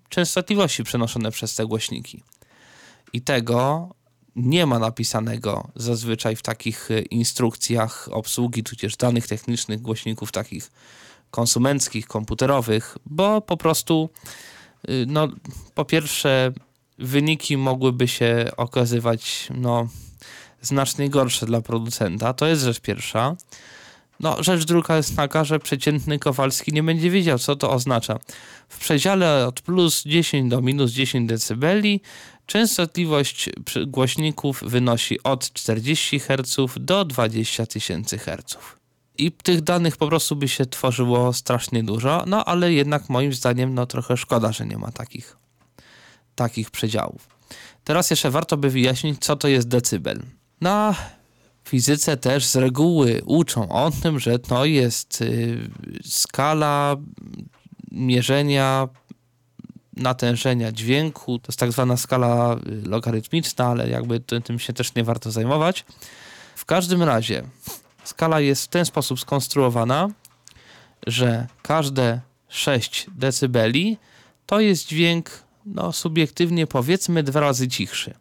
częstotliwości 0.09 0.85
przenoszone 0.85 1.31
przez 1.31 1.55
te 1.55 1.67
głośniki. 1.67 2.23
I 3.13 3.23
tego 3.23 3.89
nie 4.37 4.67
ma 4.67 4.79
napisanego 4.79 5.69
zazwyczaj 5.77 6.37
w 6.37 6.43
takich 6.43 6.91
y, 6.91 7.01
instrukcjach 7.01 8.09
obsługi, 8.13 8.63
tudzież 8.63 8.97
danych 8.97 9.29
technicznych 9.29 9.83
głośników 9.83 10.33
takich 10.33 10.71
konsumenckich, 11.31 12.07
komputerowych, 12.07 12.99
bo 13.07 13.41
po 13.41 13.57
prostu, 13.57 14.11
y, 14.91 15.05
no, 15.09 15.29
po 15.75 15.85
pierwsze, 15.85 16.53
wyniki 17.01 17.57
mogłyby 17.57 18.09
się 18.09 18.51
okazywać, 18.57 19.49
no, 19.55 19.89
znacznie 20.63 21.11
gorsze 21.11 21.47
dla 21.47 21.61
producenta. 21.61 22.33
To 22.33 22.47
jest 22.47 22.63
rzecz 22.63 22.81
pierwsza. 22.81 23.37
No, 24.21 24.43
rzecz 24.43 24.65
druga 24.65 24.97
jest 24.97 25.17
taka, 25.17 25.45
że 25.45 25.59
przeciętny 25.59 26.19
Kowalski 26.19 26.73
nie 26.73 26.83
będzie 26.83 27.11
wiedział, 27.11 27.39
co 27.39 27.57
to 27.57 27.71
oznacza. 27.71 28.19
W 28.69 28.79
przedziale 28.79 29.47
od 29.47 29.61
plus 29.61 30.03
10 30.03 30.51
do 30.51 30.61
minus 30.61 30.91
10 30.91 31.29
dB 31.29 31.67
częstotliwość 32.47 33.51
głośników 33.87 34.63
wynosi 34.67 35.23
od 35.23 35.53
40 35.53 36.21
Hz 36.21 36.57
do 36.81 37.05
20 37.05 37.67
tysięcy 37.67 38.19
Hz. 38.19 38.59
I 39.19 39.33
tych 39.33 39.61
danych 39.61 39.97
po 39.97 40.07
prostu 40.07 40.37
by 40.37 40.49
się 40.49 40.67
tworzyło 40.67 41.33
strasznie 41.33 41.83
dużo, 41.83 42.25
no 42.27 42.45
ale 42.45 42.73
jednak 42.73 43.09
moim 43.09 43.33
zdaniem 43.33 43.75
no 43.75 43.87
trochę 43.87 44.17
szkoda, 44.17 44.53
że 44.53 44.67
nie 44.67 44.79
ma 44.79 44.93
takich, 44.93 45.37
takich 46.41 46.71
przedziałów. 46.71 47.29
Teraz 47.85 48.11
jeszcze 48.11 48.31
warto 48.31 48.57
by 48.57 48.71
wyjaśnić, 48.71 49.25
co 49.25 49.37
to 49.37 49.49
jest 49.49 49.69
decybel. 49.69 50.23
Na 50.61 50.95
fizyce 51.65 52.17
też 52.17 52.45
z 52.47 52.57
reguły 52.57 53.23
uczą 53.27 53.69
o 53.69 53.91
tym, 54.03 54.19
że 54.19 54.39
to 54.39 54.65
jest 54.65 55.23
y, 55.23 55.71
skala 56.05 56.97
mierzenia 57.93 58.89
natężenia 59.97 60.73
dźwięku. 60.73 61.39
To 61.39 61.47
jest 61.49 61.59
tak 61.59 61.73
zwana 61.73 61.97
skala 61.97 62.55
y, 62.55 62.89
logarytmiczna, 62.89 63.67
ale 63.67 63.89
jakby 63.89 64.21
tym 64.21 64.59
się 64.59 64.73
też 64.73 64.95
nie 64.95 65.05
warto 65.05 65.31
zajmować. 65.31 65.85
W 66.57 66.65
każdym 66.65 67.03
razie 67.03 67.43
skala 68.05 68.41
jest 68.41 68.65
w 68.65 68.69
ten 68.69 68.85
sposób 68.85 69.21
skonstruowana, 69.21 70.09
że 71.07 71.47
każde 71.63 72.21
6 72.49 73.07
dB 73.11 73.59
to 74.47 74.61
jest 74.61 74.87
dźwięk, 74.87 75.50
no 75.67 75.93
subiektywnie 75.93 76.67
powiedzmy 76.67 77.23
dwa 77.23 77.41
razy 77.41 77.69
cichszy. 77.69 78.15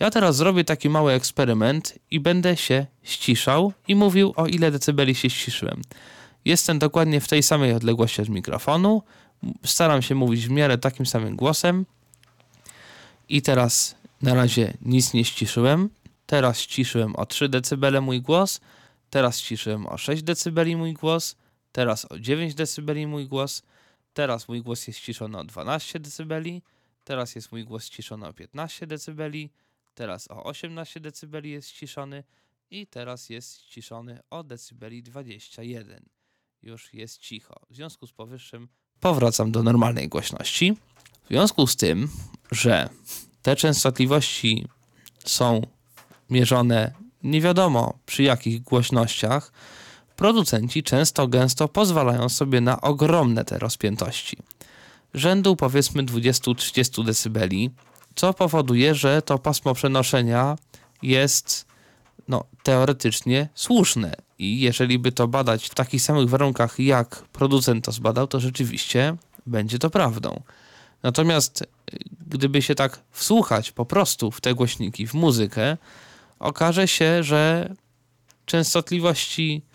Ja 0.00 0.10
teraz 0.10 0.36
zrobię 0.36 0.64
taki 0.64 0.88
mały 0.88 1.12
eksperyment 1.12 1.98
i 2.10 2.20
będę 2.20 2.56
się 2.56 2.86
ściszał 3.02 3.72
i 3.88 3.94
mówił 3.94 4.32
o 4.36 4.46
ile 4.46 4.70
decybeli 4.70 5.14
się 5.14 5.30
ściszyłem. 5.30 5.82
Jestem 6.44 6.78
dokładnie 6.78 7.20
w 7.20 7.28
tej 7.28 7.42
samej 7.42 7.72
odległości 7.72 8.22
od 8.22 8.28
mikrofonu, 8.28 9.02
staram 9.64 10.02
się 10.02 10.14
mówić 10.14 10.46
w 10.46 10.50
miarę 10.50 10.78
takim 10.78 11.06
samym 11.06 11.36
głosem 11.36 11.86
i 13.28 13.42
teraz 13.42 13.94
na 14.22 14.34
razie 14.34 14.72
nic 14.82 15.14
nie 15.14 15.24
ściszyłem. 15.24 15.90
Teraz 16.26 16.60
ściszyłem 16.60 17.16
o 17.16 17.26
3 17.26 17.48
dB 17.48 18.00
mój 18.00 18.20
głos, 18.20 18.60
teraz 19.10 19.40
ściszyłem 19.40 19.86
o 19.86 19.98
6 19.98 20.22
dB 20.22 20.76
mój 20.76 20.92
głos, 20.94 21.36
teraz 21.72 22.06
o 22.10 22.18
9 22.18 22.54
dB 22.54 23.06
mój 23.06 23.26
głos, 23.26 23.62
teraz 24.18 24.48
mój 24.48 24.62
głos 24.62 24.86
jest 24.86 24.98
ściszony 24.98 25.38
o 25.38 25.44
12 25.44 26.00
dB, 26.00 26.34
teraz 27.04 27.34
jest 27.34 27.52
mój 27.52 27.64
głos 27.64 27.84
ściszony 27.84 28.26
o 28.26 28.32
15 28.32 28.86
dB, 28.86 29.22
Teraz 29.94 30.30
o 30.30 30.44
18 30.44 31.00
dB 31.00 31.48
jest 31.48 31.68
ściszony 31.68 32.24
i 32.70 32.86
teraz 32.86 33.30
jest 33.30 33.60
ściszony 33.60 34.20
o 34.30 34.44
decybeli 34.44 35.02
21. 35.02 36.08
Już 36.62 36.94
jest 36.94 37.18
cicho. 37.18 37.54
W 37.70 37.74
związku 37.74 38.06
z 38.06 38.12
powyższym 38.12 38.68
powracam 39.00 39.52
do 39.52 39.62
normalnej 39.62 40.08
głośności. 40.08 40.76
W 41.24 41.28
związku 41.28 41.66
z 41.66 41.76
tym, 41.76 42.08
że 42.50 42.88
te 43.42 43.56
częstotliwości 43.56 44.68
są 45.24 45.62
mierzone 46.30 46.92
nie 47.22 47.40
wiadomo 47.40 47.98
przy 48.06 48.22
jakich 48.22 48.62
głośnościach, 48.62 49.52
producenci 50.18 50.82
często 50.82 51.28
gęsto 51.28 51.68
pozwalają 51.68 52.28
sobie 52.28 52.60
na 52.60 52.80
ogromne 52.80 53.44
te 53.44 53.58
rozpiętości. 53.58 54.36
Rzędu 55.14 55.56
powiedzmy 55.56 56.02
20-30 56.02 57.04
dB 57.04 57.38
co 58.14 58.34
powoduje, 58.34 58.94
że 58.94 59.22
to 59.22 59.38
pasmo 59.38 59.74
przenoszenia 59.74 60.56
jest 61.02 61.66
no, 62.28 62.44
teoretycznie 62.62 63.48
słuszne. 63.54 64.14
I 64.38 64.60
jeżeli 64.60 64.98
by 64.98 65.12
to 65.12 65.28
badać 65.28 65.66
w 65.66 65.74
takich 65.74 66.02
samych 66.02 66.28
warunkach, 66.28 66.78
jak 66.78 67.22
producent 67.32 67.84
to 67.84 67.92
zbadał, 67.92 68.26
to 68.26 68.40
rzeczywiście 68.40 69.16
będzie 69.46 69.78
to 69.78 69.90
prawdą. 69.90 70.42
Natomiast 71.02 71.64
gdyby 72.26 72.62
się 72.62 72.74
tak 72.74 73.00
wsłuchać 73.10 73.72
po 73.72 73.84
prostu 73.84 74.30
w 74.30 74.40
te 74.40 74.54
głośniki, 74.54 75.06
w 75.06 75.14
muzykę, 75.14 75.76
okaże 76.38 76.88
się, 76.88 77.22
że 77.22 77.74
częstotliwości 78.46 79.62
y, 79.64 79.67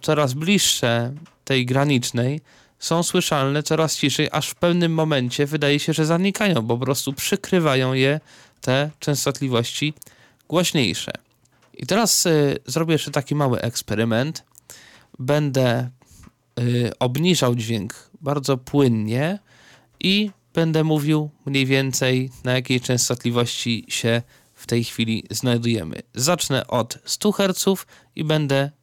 coraz 0.00 0.34
bliższe 0.34 1.12
tej 1.44 1.66
granicznej 1.66 2.40
są 2.78 3.02
słyszalne 3.02 3.62
coraz 3.62 3.96
ciszej, 3.96 4.28
aż 4.32 4.48
w 4.48 4.54
pewnym 4.54 4.92
momencie 4.92 5.46
wydaje 5.46 5.78
się, 5.78 5.92
że 5.92 6.06
zanikają, 6.06 6.62
bo 6.62 6.78
po 6.78 6.84
prostu 6.84 7.12
przykrywają 7.12 7.92
je 7.92 8.20
te 8.60 8.90
częstotliwości 8.98 9.94
głośniejsze. 10.48 11.12
I 11.74 11.86
teraz 11.86 12.26
y, 12.26 12.58
zrobię 12.66 12.92
jeszcze 12.92 13.10
taki 13.10 13.34
mały 13.34 13.60
eksperyment. 13.60 14.44
Będę 15.18 15.90
y, 16.60 16.92
obniżał 16.98 17.54
dźwięk 17.54 17.94
bardzo 18.20 18.56
płynnie 18.56 19.38
i 20.00 20.30
będę 20.54 20.84
mówił 20.84 21.30
mniej 21.46 21.66
więcej 21.66 22.30
na 22.44 22.52
jakiej 22.52 22.80
częstotliwości 22.80 23.84
się 23.88 24.22
w 24.54 24.66
tej 24.66 24.84
chwili 24.84 25.24
znajdujemy. 25.30 26.02
Zacznę 26.14 26.66
od 26.66 26.98
100 27.04 27.32
Hz 27.32 27.86
i 28.16 28.24
będę 28.24 28.70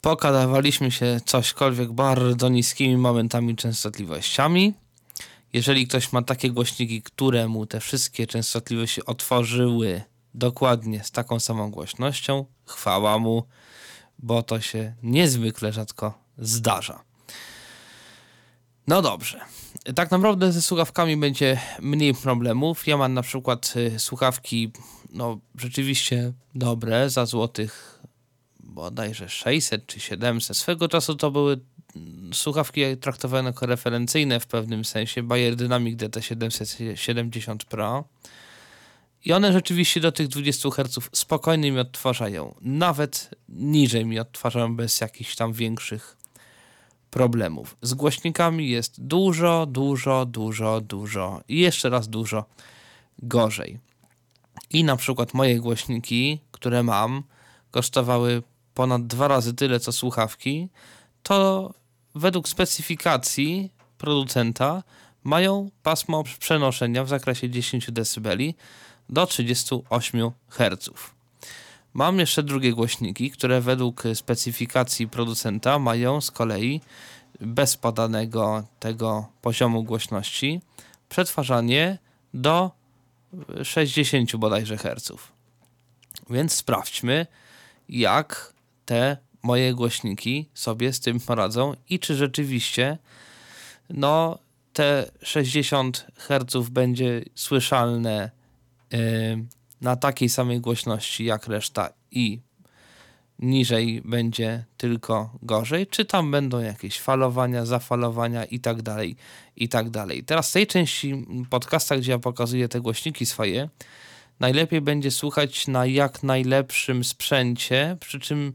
Pokadawaliśmy 0.00 0.90
się 0.90 1.20
cośkolwiek 1.24 1.92
bardzo 1.92 2.48
niskimi 2.48 2.96
momentami 2.96 3.56
częstotliwościami. 3.56 4.74
Jeżeli 5.52 5.86
ktoś 5.86 6.12
ma 6.12 6.22
takie 6.22 6.50
głośniki, 6.50 7.02
które 7.02 7.48
mu 7.48 7.66
te 7.66 7.80
wszystkie 7.80 8.26
częstotliwości 8.26 9.04
otworzyły 9.04 10.02
dokładnie 10.34 11.04
z 11.04 11.10
taką 11.10 11.40
samą 11.40 11.70
głośnością, 11.70 12.44
chwała 12.66 13.18
mu, 13.18 13.44
bo 14.18 14.42
to 14.42 14.60
się 14.60 14.94
niezwykle 15.02 15.72
rzadko 15.72 16.18
zdarza. 16.38 17.04
No 18.86 19.02
dobrze. 19.02 19.40
Tak 19.94 20.10
naprawdę 20.10 20.52
ze 20.52 20.62
słuchawkami 20.62 21.16
będzie 21.16 21.60
mniej 21.80 22.14
problemów. 22.14 22.86
Ja 22.86 22.96
mam 22.96 23.14
na 23.14 23.22
przykład 23.22 23.74
y, 23.76 23.98
słuchawki 23.98 24.72
no 25.12 25.38
rzeczywiście 25.54 26.32
dobre 26.54 27.10
za 27.10 27.26
złotych 27.26 28.00
bodajże 28.70 29.28
600 29.28 29.86
czy 29.86 30.00
700. 30.00 30.56
Swego 30.56 30.88
czasu 30.88 31.14
to 31.14 31.30
były 31.30 31.60
słuchawki 32.32 32.80
traktowane 33.00 33.48
jako 33.48 33.66
referencyjne 33.66 34.40
w 34.40 34.46
pewnym 34.46 34.84
sensie, 34.84 35.22
Bayer 35.22 35.56
Dynamic 35.56 36.00
DT770 36.00 37.56
Pro. 37.56 38.04
I 39.24 39.32
one 39.32 39.52
rzeczywiście 39.52 40.00
do 40.00 40.12
tych 40.12 40.28
20 40.28 40.70
Hz 40.70 40.98
spokojnie 41.12 41.72
mi 41.72 41.78
odtwarzają. 41.78 42.54
Nawet 42.60 43.30
niżej 43.48 44.06
mi 44.06 44.18
odtwarzają 44.18 44.76
bez 44.76 45.00
jakichś 45.00 45.36
tam 45.36 45.52
większych 45.52 46.16
problemów. 47.10 47.76
Z 47.82 47.94
głośnikami 47.94 48.70
jest 48.70 49.00
dużo, 49.00 49.66
dużo, 49.66 50.26
dużo, 50.26 50.80
dużo 50.80 51.40
i 51.48 51.58
jeszcze 51.58 51.90
raz 51.90 52.08
dużo 52.08 52.44
gorzej. 53.18 53.78
I 54.70 54.84
na 54.84 54.96
przykład 54.96 55.34
moje 55.34 55.60
głośniki, 55.60 56.40
które 56.50 56.82
mam, 56.82 57.22
kosztowały 57.70 58.42
ponad 58.74 59.06
dwa 59.06 59.28
razy 59.28 59.54
tyle 59.54 59.80
co 59.80 59.92
słuchawki, 59.92 60.68
to 61.22 61.70
według 62.14 62.48
specyfikacji 62.48 63.72
producenta 63.98 64.82
mają 65.24 65.70
pasmo 65.82 66.24
przenoszenia 66.38 67.04
w 67.04 67.08
zakresie 67.08 67.50
10 67.50 67.90
dB 67.90 68.28
do 69.08 69.26
38 69.26 70.30
Hz. 70.48 70.90
Mam 71.94 72.18
jeszcze 72.18 72.42
drugie 72.42 72.72
głośniki, 72.72 73.30
które 73.30 73.60
według 73.60 74.02
specyfikacji 74.14 75.08
producenta 75.08 75.78
mają 75.78 76.20
z 76.20 76.30
kolei 76.30 76.80
bez 77.40 77.76
podanego 77.76 78.64
tego 78.80 79.26
poziomu 79.42 79.84
głośności 79.84 80.60
przetwarzanie 81.08 81.98
do 82.34 82.70
60 83.62 84.36
bodajże 84.36 84.76
herców. 84.76 85.32
Więc 86.30 86.52
sprawdźmy, 86.52 87.26
jak 87.88 88.52
te 88.84 89.16
moje 89.42 89.74
głośniki 89.74 90.48
sobie 90.54 90.92
z 90.92 91.00
tym 91.00 91.20
poradzą 91.20 91.74
i 91.88 91.98
czy 91.98 92.14
rzeczywiście 92.14 92.98
no, 93.90 94.38
te 94.72 95.10
60 95.22 96.06
Hz 96.16 96.68
będzie 96.68 97.24
słyszalne 97.34 98.30
yy, 98.92 98.98
na 99.80 99.96
takiej 99.96 100.28
samej 100.28 100.60
głośności 100.60 101.24
jak 101.24 101.46
reszta 101.46 101.90
i 102.10 102.40
niżej 103.38 104.02
będzie 104.04 104.64
tylko 104.76 105.30
gorzej, 105.42 105.86
czy 105.86 106.04
tam 106.04 106.30
będą 106.30 106.60
jakieś 106.60 107.00
falowania, 107.00 107.66
zafalowania 107.66 108.44
i 108.44 108.60
tak 108.60 108.82
dalej, 108.82 109.16
i 109.56 109.68
tak 109.68 109.90
dalej. 109.90 110.24
Teraz 110.24 110.50
w 110.50 110.52
tej 110.52 110.66
części 110.66 111.26
podcasta, 111.50 111.96
gdzie 111.96 112.12
ja 112.12 112.18
pokazuję 112.18 112.68
te 112.68 112.80
głośniki 112.80 113.26
swoje, 113.26 113.68
najlepiej 114.40 114.80
będzie 114.80 115.10
słuchać 115.10 115.68
na 115.68 115.86
jak 115.86 116.22
najlepszym 116.22 117.04
sprzęcie, 117.04 117.96
przy 118.00 118.20
czym 118.20 118.52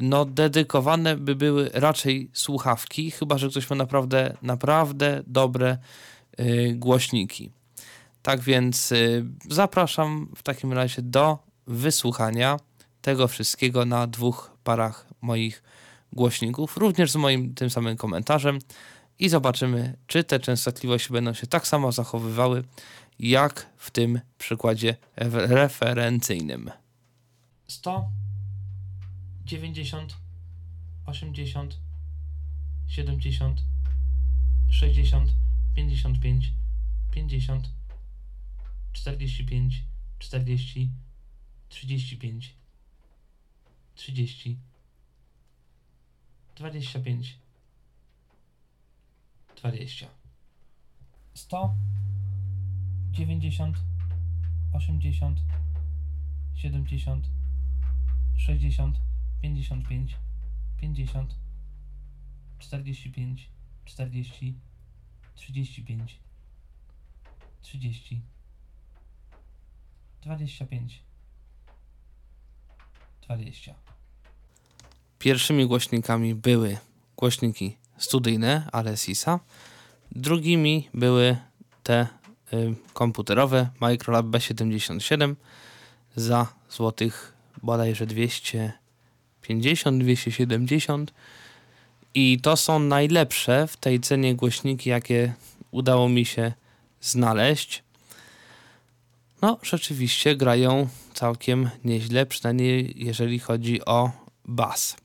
no 0.00 0.24
dedykowane 0.24 1.16
by 1.16 1.34
były 1.36 1.70
raczej 1.74 2.30
słuchawki, 2.32 3.10
chyba 3.10 3.38
że 3.38 3.48
ktoś 3.48 3.70
ma 3.70 3.76
naprawdę, 3.76 4.36
naprawdę 4.42 5.22
dobre 5.26 5.78
yy, 6.38 6.74
głośniki. 6.74 7.50
Tak 8.22 8.40
więc 8.40 8.90
yy, 8.90 9.24
zapraszam 9.50 10.28
w 10.36 10.42
takim 10.42 10.72
razie 10.72 11.02
do 11.02 11.38
wysłuchania 11.66 12.56
tego 13.02 13.28
wszystkiego 13.28 13.84
na 13.84 14.06
dwóch 14.06 14.50
parach 14.64 15.06
moich 15.20 15.62
głośników, 16.12 16.76
również 16.76 17.10
z 17.10 17.16
moim 17.16 17.54
tym 17.54 17.70
samym 17.70 17.96
komentarzem 17.96 18.58
i 19.18 19.28
zobaczymy, 19.28 19.96
czy 20.06 20.24
te 20.24 20.40
częstotliwości 20.40 21.12
będą 21.12 21.34
się 21.34 21.46
tak 21.46 21.66
samo 21.66 21.92
zachowywały, 21.92 22.64
jak 23.18 23.66
w 23.76 23.90
tym 23.90 24.20
przykładzie 24.38 24.96
referencyjnym. 25.16 26.70
100, 27.66 28.08
90, 29.46 30.16
80, 31.06 31.78
70, 32.88 33.56
60, 34.70 35.34
55, 35.74 36.52
50, 37.12 37.70
45, 38.92 39.70
40, 40.34 40.88
35, 40.94 40.96
30, 43.96 44.56
25, 46.56 47.38
20. 49.56 50.08
100, 51.34 51.76
90, 53.12 53.74
80, 54.74 55.36
70, 56.54 57.22
60, 58.36 59.13
55, 59.44 60.16
50, 60.80 61.34
45, 62.58 63.48
40, 63.84 64.54
35, 65.34 66.20
30, 67.62 68.22
25, 70.22 71.02
20. 73.22 73.74
Pierwszymi 75.18 75.66
głośnikami 75.66 76.34
były 76.34 76.78
głośniki 77.16 77.76
studyjne 77.98 78.68
Alessisa, 78.72 79.40
drugimi 80.12 80.88
były 80.94 81.36
te 81.82 82.06
y, 82.52 82.74
komputerowe 82.92 83.70
Microlab 83.80 84.26
B77 84.26 85.34
za 86.16 86.54
złotych 86.70 87.34
bodajże 87.62 88.06
250, 89.44 90.02
270 90.02 91.12
i 92.14 92.40
to 92.42 92.56
są 92.56 92.78
najlepsze 92.78 93.66
w 93.66 93.76
tej 93.76 94.00
cenie 94.00 94.34
głośniki, 94.34 94.90
jakie 94.90 95.32
udało 95.70 96.08
mi 96.08 96.24
się 96.24 96.52
znaleźć. 97.00 97.82
No, 99.42 99.58
rzeczywiście 99.62 100.36
grają 100.36 100.88
całkiem 101.14 101.70
nieźle, 101.84 102.26
przynajmniej 102.26 102.94
jeżeli 102.96 103.38
chodzi 103.38 103.84
o 103.84 104.10
bas. 104.44 104.96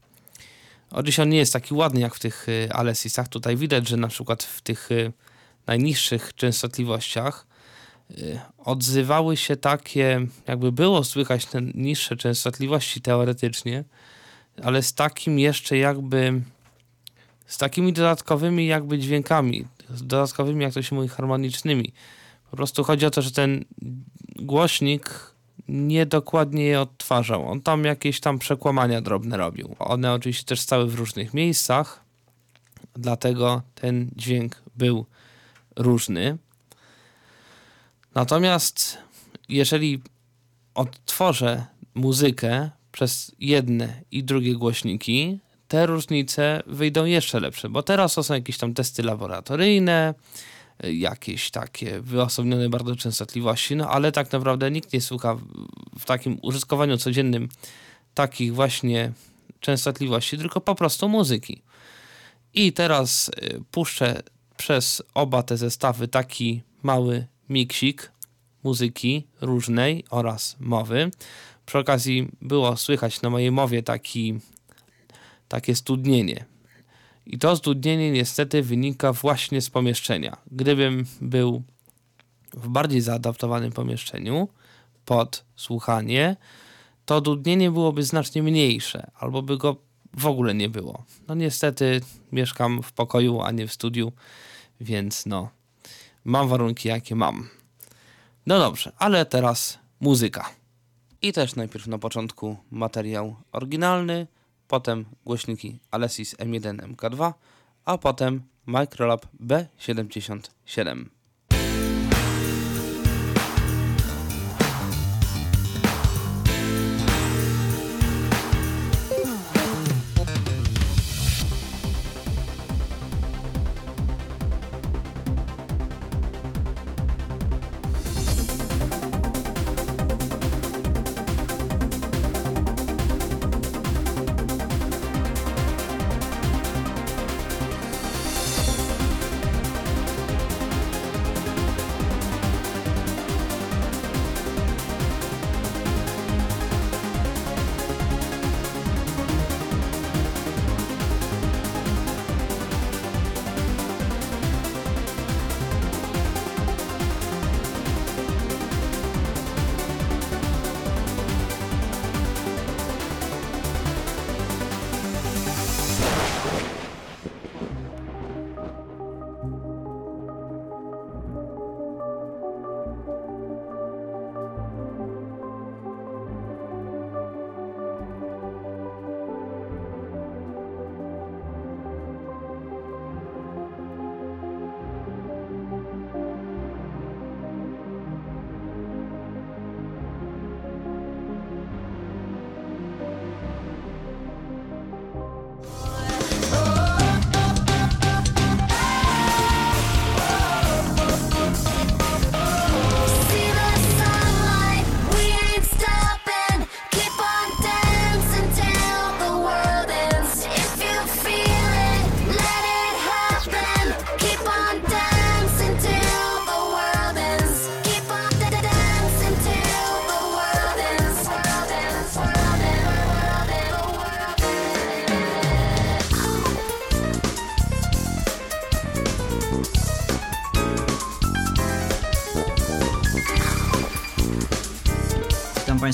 Oczywiście 0.92 1.24
on 1.24 1.30
nie 1.30 1.38
jest 1.38 1.54
taki 1.54 1.74
ładny 1.74 2.00
jak 2.00 2.16
w 2.16 2.20
tych 2.20 2.50
y, 2.50 2.74
Alessisach. 2.74 3.28
Tutaj 3.28 3.58
widać, 3.58 3.88
że 3.88 3.98
na 3.98 4.08
przykład 4.08 4.44
w 4.44 4.62
tych 4.62 4.92
y, 4.92 5.12
najniższych 5.68 6.36
częstotliwościach 6.36 7.48
y, 8.12 8.40
odzywały 8.58 9.38
się 9.38 9.56
takie, 9.56 10.28
jakby 10.48 10.72
było 10.72 11.04
słychać 11.04 11.46
te 11.46 11.62
niższe 11.62 12.16
częstotliwości 12.16 13.02
teoretycznie, 13.02 13.84
ale 14.64 14.84
z 14.84 14.94
takim 14.94 15.40
jeszcze 15.40 15.78
jakby, 15.78 16.42
z 17.46 17.58
takimi 17.58 17.94
dodatkowymi 17.94 18.68
jakby 18.68 19.00
dźwiękami, 19.00 19.68
dodatkowymi, 19.90 20.64
jak 20.64 20.74
to 20.74 20.82
się 20.82 20.96
mówi, 20.96 21.08
harmonicznymi. 21.08 21.94
Po 22.52 22.58
prostu 22.58 22.84
chodzi 22.84 23.06
o 23.06 23.12
to, 23.12 23.22
że 23.22 23.32
ten 23.32 23.66
głośnik 24.36 25.34
niedokładnie 25.68 26.64
je 26.64 26.82
odtwarzał. 26.82 27.52
On 27.52 27.62
tam 27.62 27.84
jakieś 27.84 28.20
tam 28.20 28.40
przekłamania 28.40 29.02
drobne 29.02 29.38
robił. 29.38 29.76
One 29.80 30.14
oczywiście 30.14 30.46
też 30.46 30.60
stały 30.60 30.88
w 30.88 30.96
różnych 30.96 31.34
miejscach, 31.34 32.04
dlatego 32.96 33.62
ten 33.76 34.10
dźwięk 34.16 34.62
był 34.76 35.06
różny. 35.76 36.38
Natomiast 38.16 38.98
jeżeli 39.50 40.02
odtworzę 40.76 41.66
muzykę 41.94 42.70
przez 42.92 43.32
jedne 43.40 44.02
i 44.12 44.24
drugie 44.24 44.56
głośniki, 44.56 45.40
te 45.68 45.86
różnice 45.86 46.64
wyjdą 46.68 47.06
jeszcze 47.06 47.40
lepsze, 47.40 47.70
bo 47.70 47.84
teraz 47.84 48.14
to 48.14 48.24
są 48.24 48.34
jakieś 48.34 48.58
tam 48.58 48.74
testy 48.74 49.04
laboratoryjne, 49.04 50.14
jakieś 50.84 51.52
takie 51.52 52.02
wyosobnione 52.02 52.70
bardzo 52.70 52.96
częstotliwości, 52.96 53.76
no 53.76 53.90
ale 53.90 54.12
tak 54.12 54.32
naprawdę 54.32 54.72
nikt 54.72 54.94
nie 54.94 55.02
słucha 55.02 55.38
w 56.00 56.06
takim 56.06 56.40
użytkowaniu 56.42 56.98
codziennym 56.98 57.50
takich 58.14 58.54
właśnie 58.54 59.12
częstotliwości, 59.60 60.38
tylko 60.38 60.62
po 60.62 60.76
prostu 60.76 61.10
muzyki. 61.10 61.62
I 62.54 62.74
teraz 62.74 63.30
y, 63.30 63.64
puszczę 63.72 64.22
przez 64.58 65.04
oba 65.14 65.44
te 65.44 65.58
zestawy 65.58 66.08
taki 66.08 66.64
mały 66.84 67.28
miksik 67.50 68.12
muzyki 68.64 69.28
różnej 69.42 70.04
oraz 70.10 70.56
mowy. 70.60 71.12
Przy 71.70 71.78
okazji 71.78 72.28
było 72.42 72.78
słychać 72.78 73.22
na 73.22 73.30
mojej 73.30 73.52
mowie 73.52 73.84
taki, 73.84 74.40
takie 75.48 75.76
studnienie 75.76 76.46
i 77.26 77.38
to 77.38 77.56
zdudnienie 77.56 78.12
niestety 78.12 78.64
wynika 78.64 79.14
właśnie 79.14 79.62
z 79.62 79.70
pomieszczenia. 79.70 80.38
Gdybym 80.52 81.06
był 81.22 81.64
w 82.54 82.68
bardziej 82.68 83.02
zaadaptowanym 83.02 83.72
pomieszczeniu 83.72 84.48
pod 85.06 85.46
słuchanie, 85.56 86.36
to 87.06 87.22
dudnienie 87.22 87.72
byłoby 87.72 88.04
znacznie 88.04 88.44
mniejsze, 88.44 89.12
albo 89.16 89.42
by 89.42 89.58
go 89.58 89.76
w 90.14 90.26
ogóle 90.26 90.56
nie 90.56 90.70
było. 90.70 91.04
No 91.28 91.36
niestety 91.36 92.02
mieszkam 92.32 92.84
w 92.84 92.92
pokoju, 92.92 93.42
a 93.42 93.52
nie 93.52 93.68
w 93.68 93.74
studiu, 93.74 94.12
więc 94.82 95.26
no, 95.26 95.50
mam 96.26 96.48
warunki 96.48 96.88
jakie 96.88 97.16
mam. 97.16 97.50
No 98.46 98.60
dobrze, 98.60 98.92
ale 98.98 99.26
teraz 99.26 99.80
muzyka. 100.00 100.59
I 101.22 101.34
też 101.34 101.56
najpierw 101.56 101.88
na 101.88 101.98
początku 101.98 102.58
materiał 102.72 103.36
oryginalny, 103.52 104.28
potem 104.68 105.06
głośniki 105.26 105.80
Alesis 105.92 106.36
M1 106.36 106.96
MK2, 106.96 107.34
a 107.86 107.98
potem 107.98 108.44
Microlab 108.66 109.26
B77. 109.40 111.06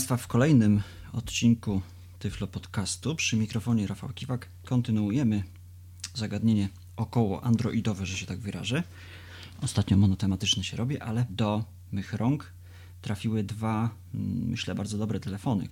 Państwa 0.05 0.23
w 0.23 0.27
kolejnym 0.27 0.81
odcinku 1.13 1.81
Tyflo 2.19 2.47
Podcastu. 2.47 3.15
Przy 3.15 3.37
mikrofonie 3.37 3.87
Rafał 3.87 4.09
Kiwak 4.09 4.49
kontynuujemy 4.65 5.43
zagadnienie 6.13 6.69
około 6.95 7.43
androidowe, 7.43 8.05
że 8.05 8.17
się 8.17 8.25
tak 8.25 8.39
wyrażę. 8.39 8.83
Ostatnio 9.61 9.97
monotematyczny 9.97 10.63
się 10.63 10.77
robi, 10.77 10.99
ale 10.99 11.25
do 11.29 11.63
mych 11.91 12.13
rąk 12.13 12.53
trafiły 13.01 13.43
dwa, 13.43 13.89
mm, 14.13 14.49
myślę, 14.49 14.75
bardzo 14.75 14.97
dobre 14.97 15.19
telefony. 15.19 15.67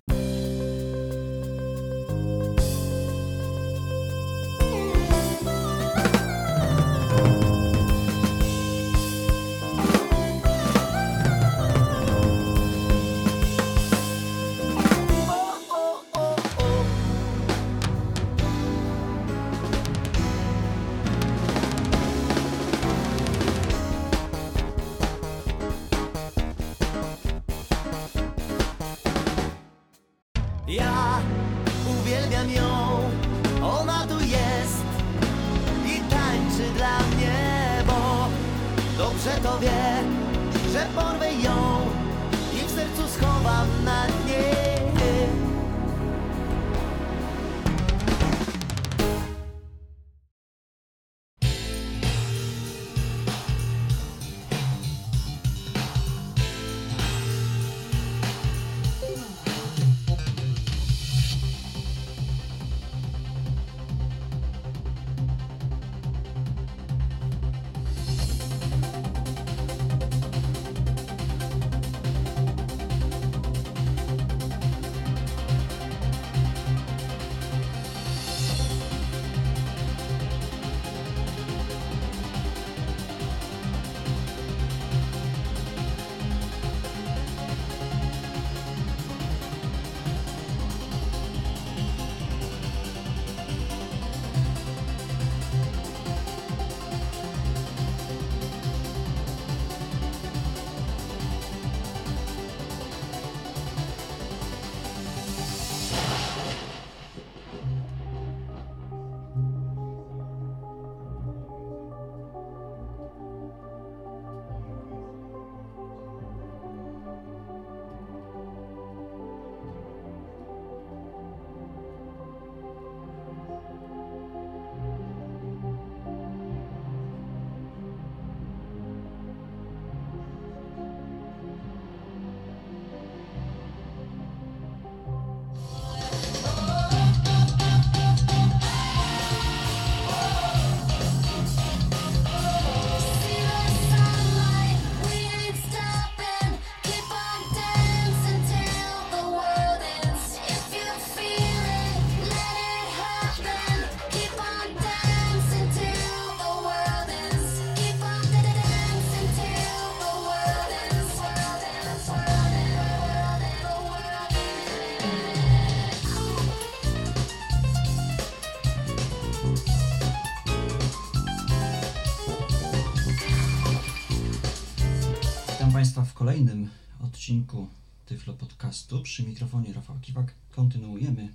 W 176.05 176.13
kolejnym 176.13 176.69
odcinku 177.03 177.67
Tyflo 178.05 178.33
Podcastu. 178.33 179.01
Przy 179.01 179.23
mikrofonie 179.23 179.73
Rafał 179.73 179.95
Kiwak 180.01 180.33
kontynuujemy 180.51 181.33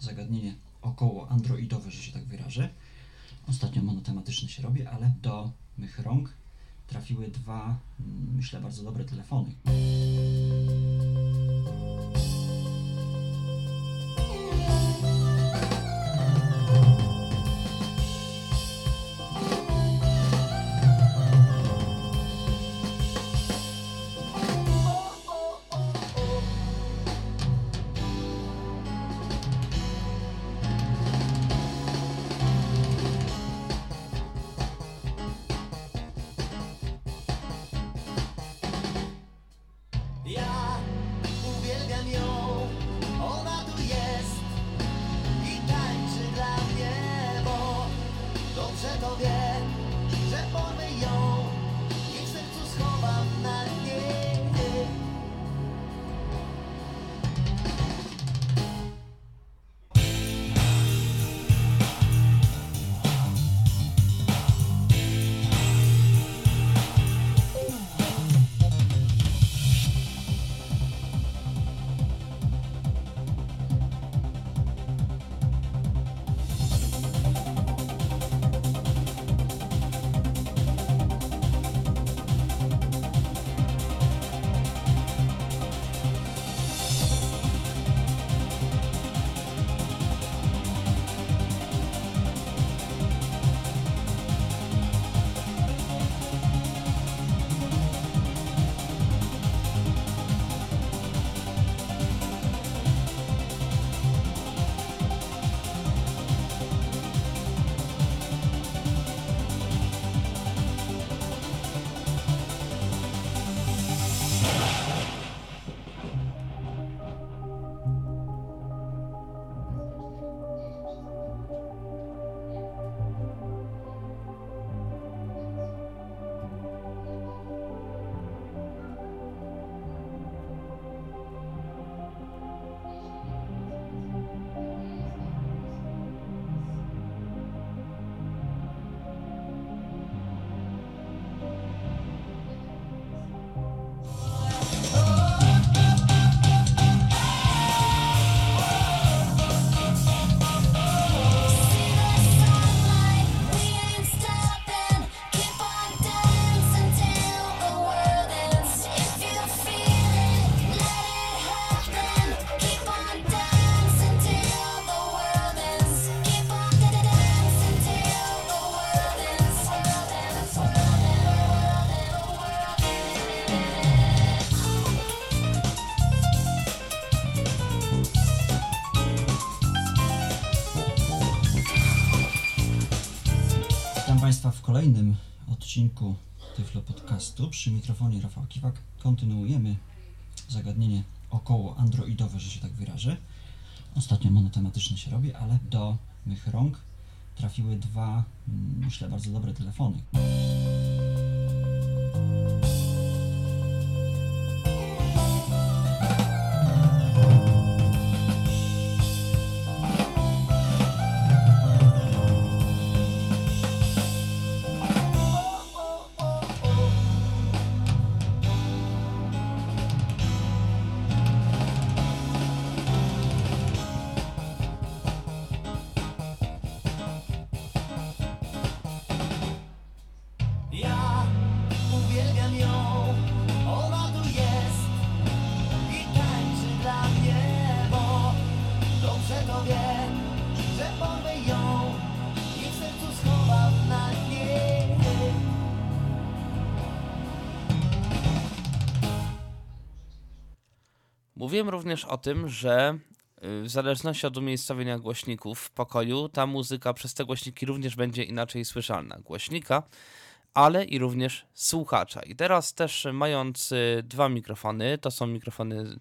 zagadnienie 0.00 0.54
około 0.82 1.28
androidowe, 1.28 1.90
że 1.90 2.02
się 2.02 2.12
tak 2.12 2.24
wyrażę. 2.24 2.68
Ostatnio 3.48 3.82
monotematyczny 3.82 4.48
się 4.48 4.62
robi, 4.62 4.86
ale 4.86 5.12
do 5.22 5.50
mych 5.78 5.98
rąk 5.98 6.34
trafiły 6.86 7.28
dwa, 7.28 7.76
mm, 8.00 8.34
myślę, 8.36 8.60
bardzo 8.60 8.82
dobre 8.82 9.04
telefony. 9.04 9.54
Odcinku 185.82 186.14
Tyflo 186.56 186.82
Podcastu. 186.82 187.48
Przy 187.50 187.70
mikrofonie 187.70 188.20
Rafał 188.20 188.46
Kiwak 188.46 188.74
kontynuujemy 188.98 189.76
zagadnienie 190.48 191.02
około 191.30 191.76
androidowe, 191.76 192.40
że 192.40 192.50
się 192.50 192.60
tak 192.60 192.72
wyrażę. 192.72 193.16
Ostatnio 193.94 194.30
monotematyczne 194.30 194.96
się 194.96 195.10
robi, 195.10 195.34
ale 195.34 195.58
do 195.70 195.96
mych 196.26 196.46
rąk 196.46 196.78
trafiły 197.34 197.76
dwa, 197.76 198.24
mm, 198.48 198.78
myślę, 198.84 199.08
bardzo 199.08 199.30
dobre 199.30 199.54
telefony. 199.54 200.02
Mówiłem 251.52 251.68
również 251.68 252.04
o 252.04 252.18
tym, 252.18 252.48
że 252.48 252.98
y, 253.44 253.62
w 253.62 253.68
zależności 253.68 254.26
od 254.26 254.36
umiejscowienia 254.36 254.98
głośników 254.98 255.60
w 255.60 255.70
pokoju, 255.70 256.28
ta 256.28 256.46
muzyka 256.46 256.92
przez 256.92 257.14
te 257.14 257.24
głośniki 257.24 257.66
również 257.66 257.96
będzie 257.96 258.22
inaczej 258.22 258.64
słyszalna. 258.64 259.18
Głośnika, 259.18 259.82
ale 260.54 260.84
i 260.84 260.98
również 260.98 261.46
słuchacza. 261.54 262.22
I 262.22 262.36
teraz 262.36 262.74
też 262.74 263.06
mając 263.12 263.72
y, 263.72 264.02
dwa 264.04 264.28
mikrofony, 264.28 264.98
to 264.98 265.10
są 265.10 265.26
mikrofony 265.26 265.98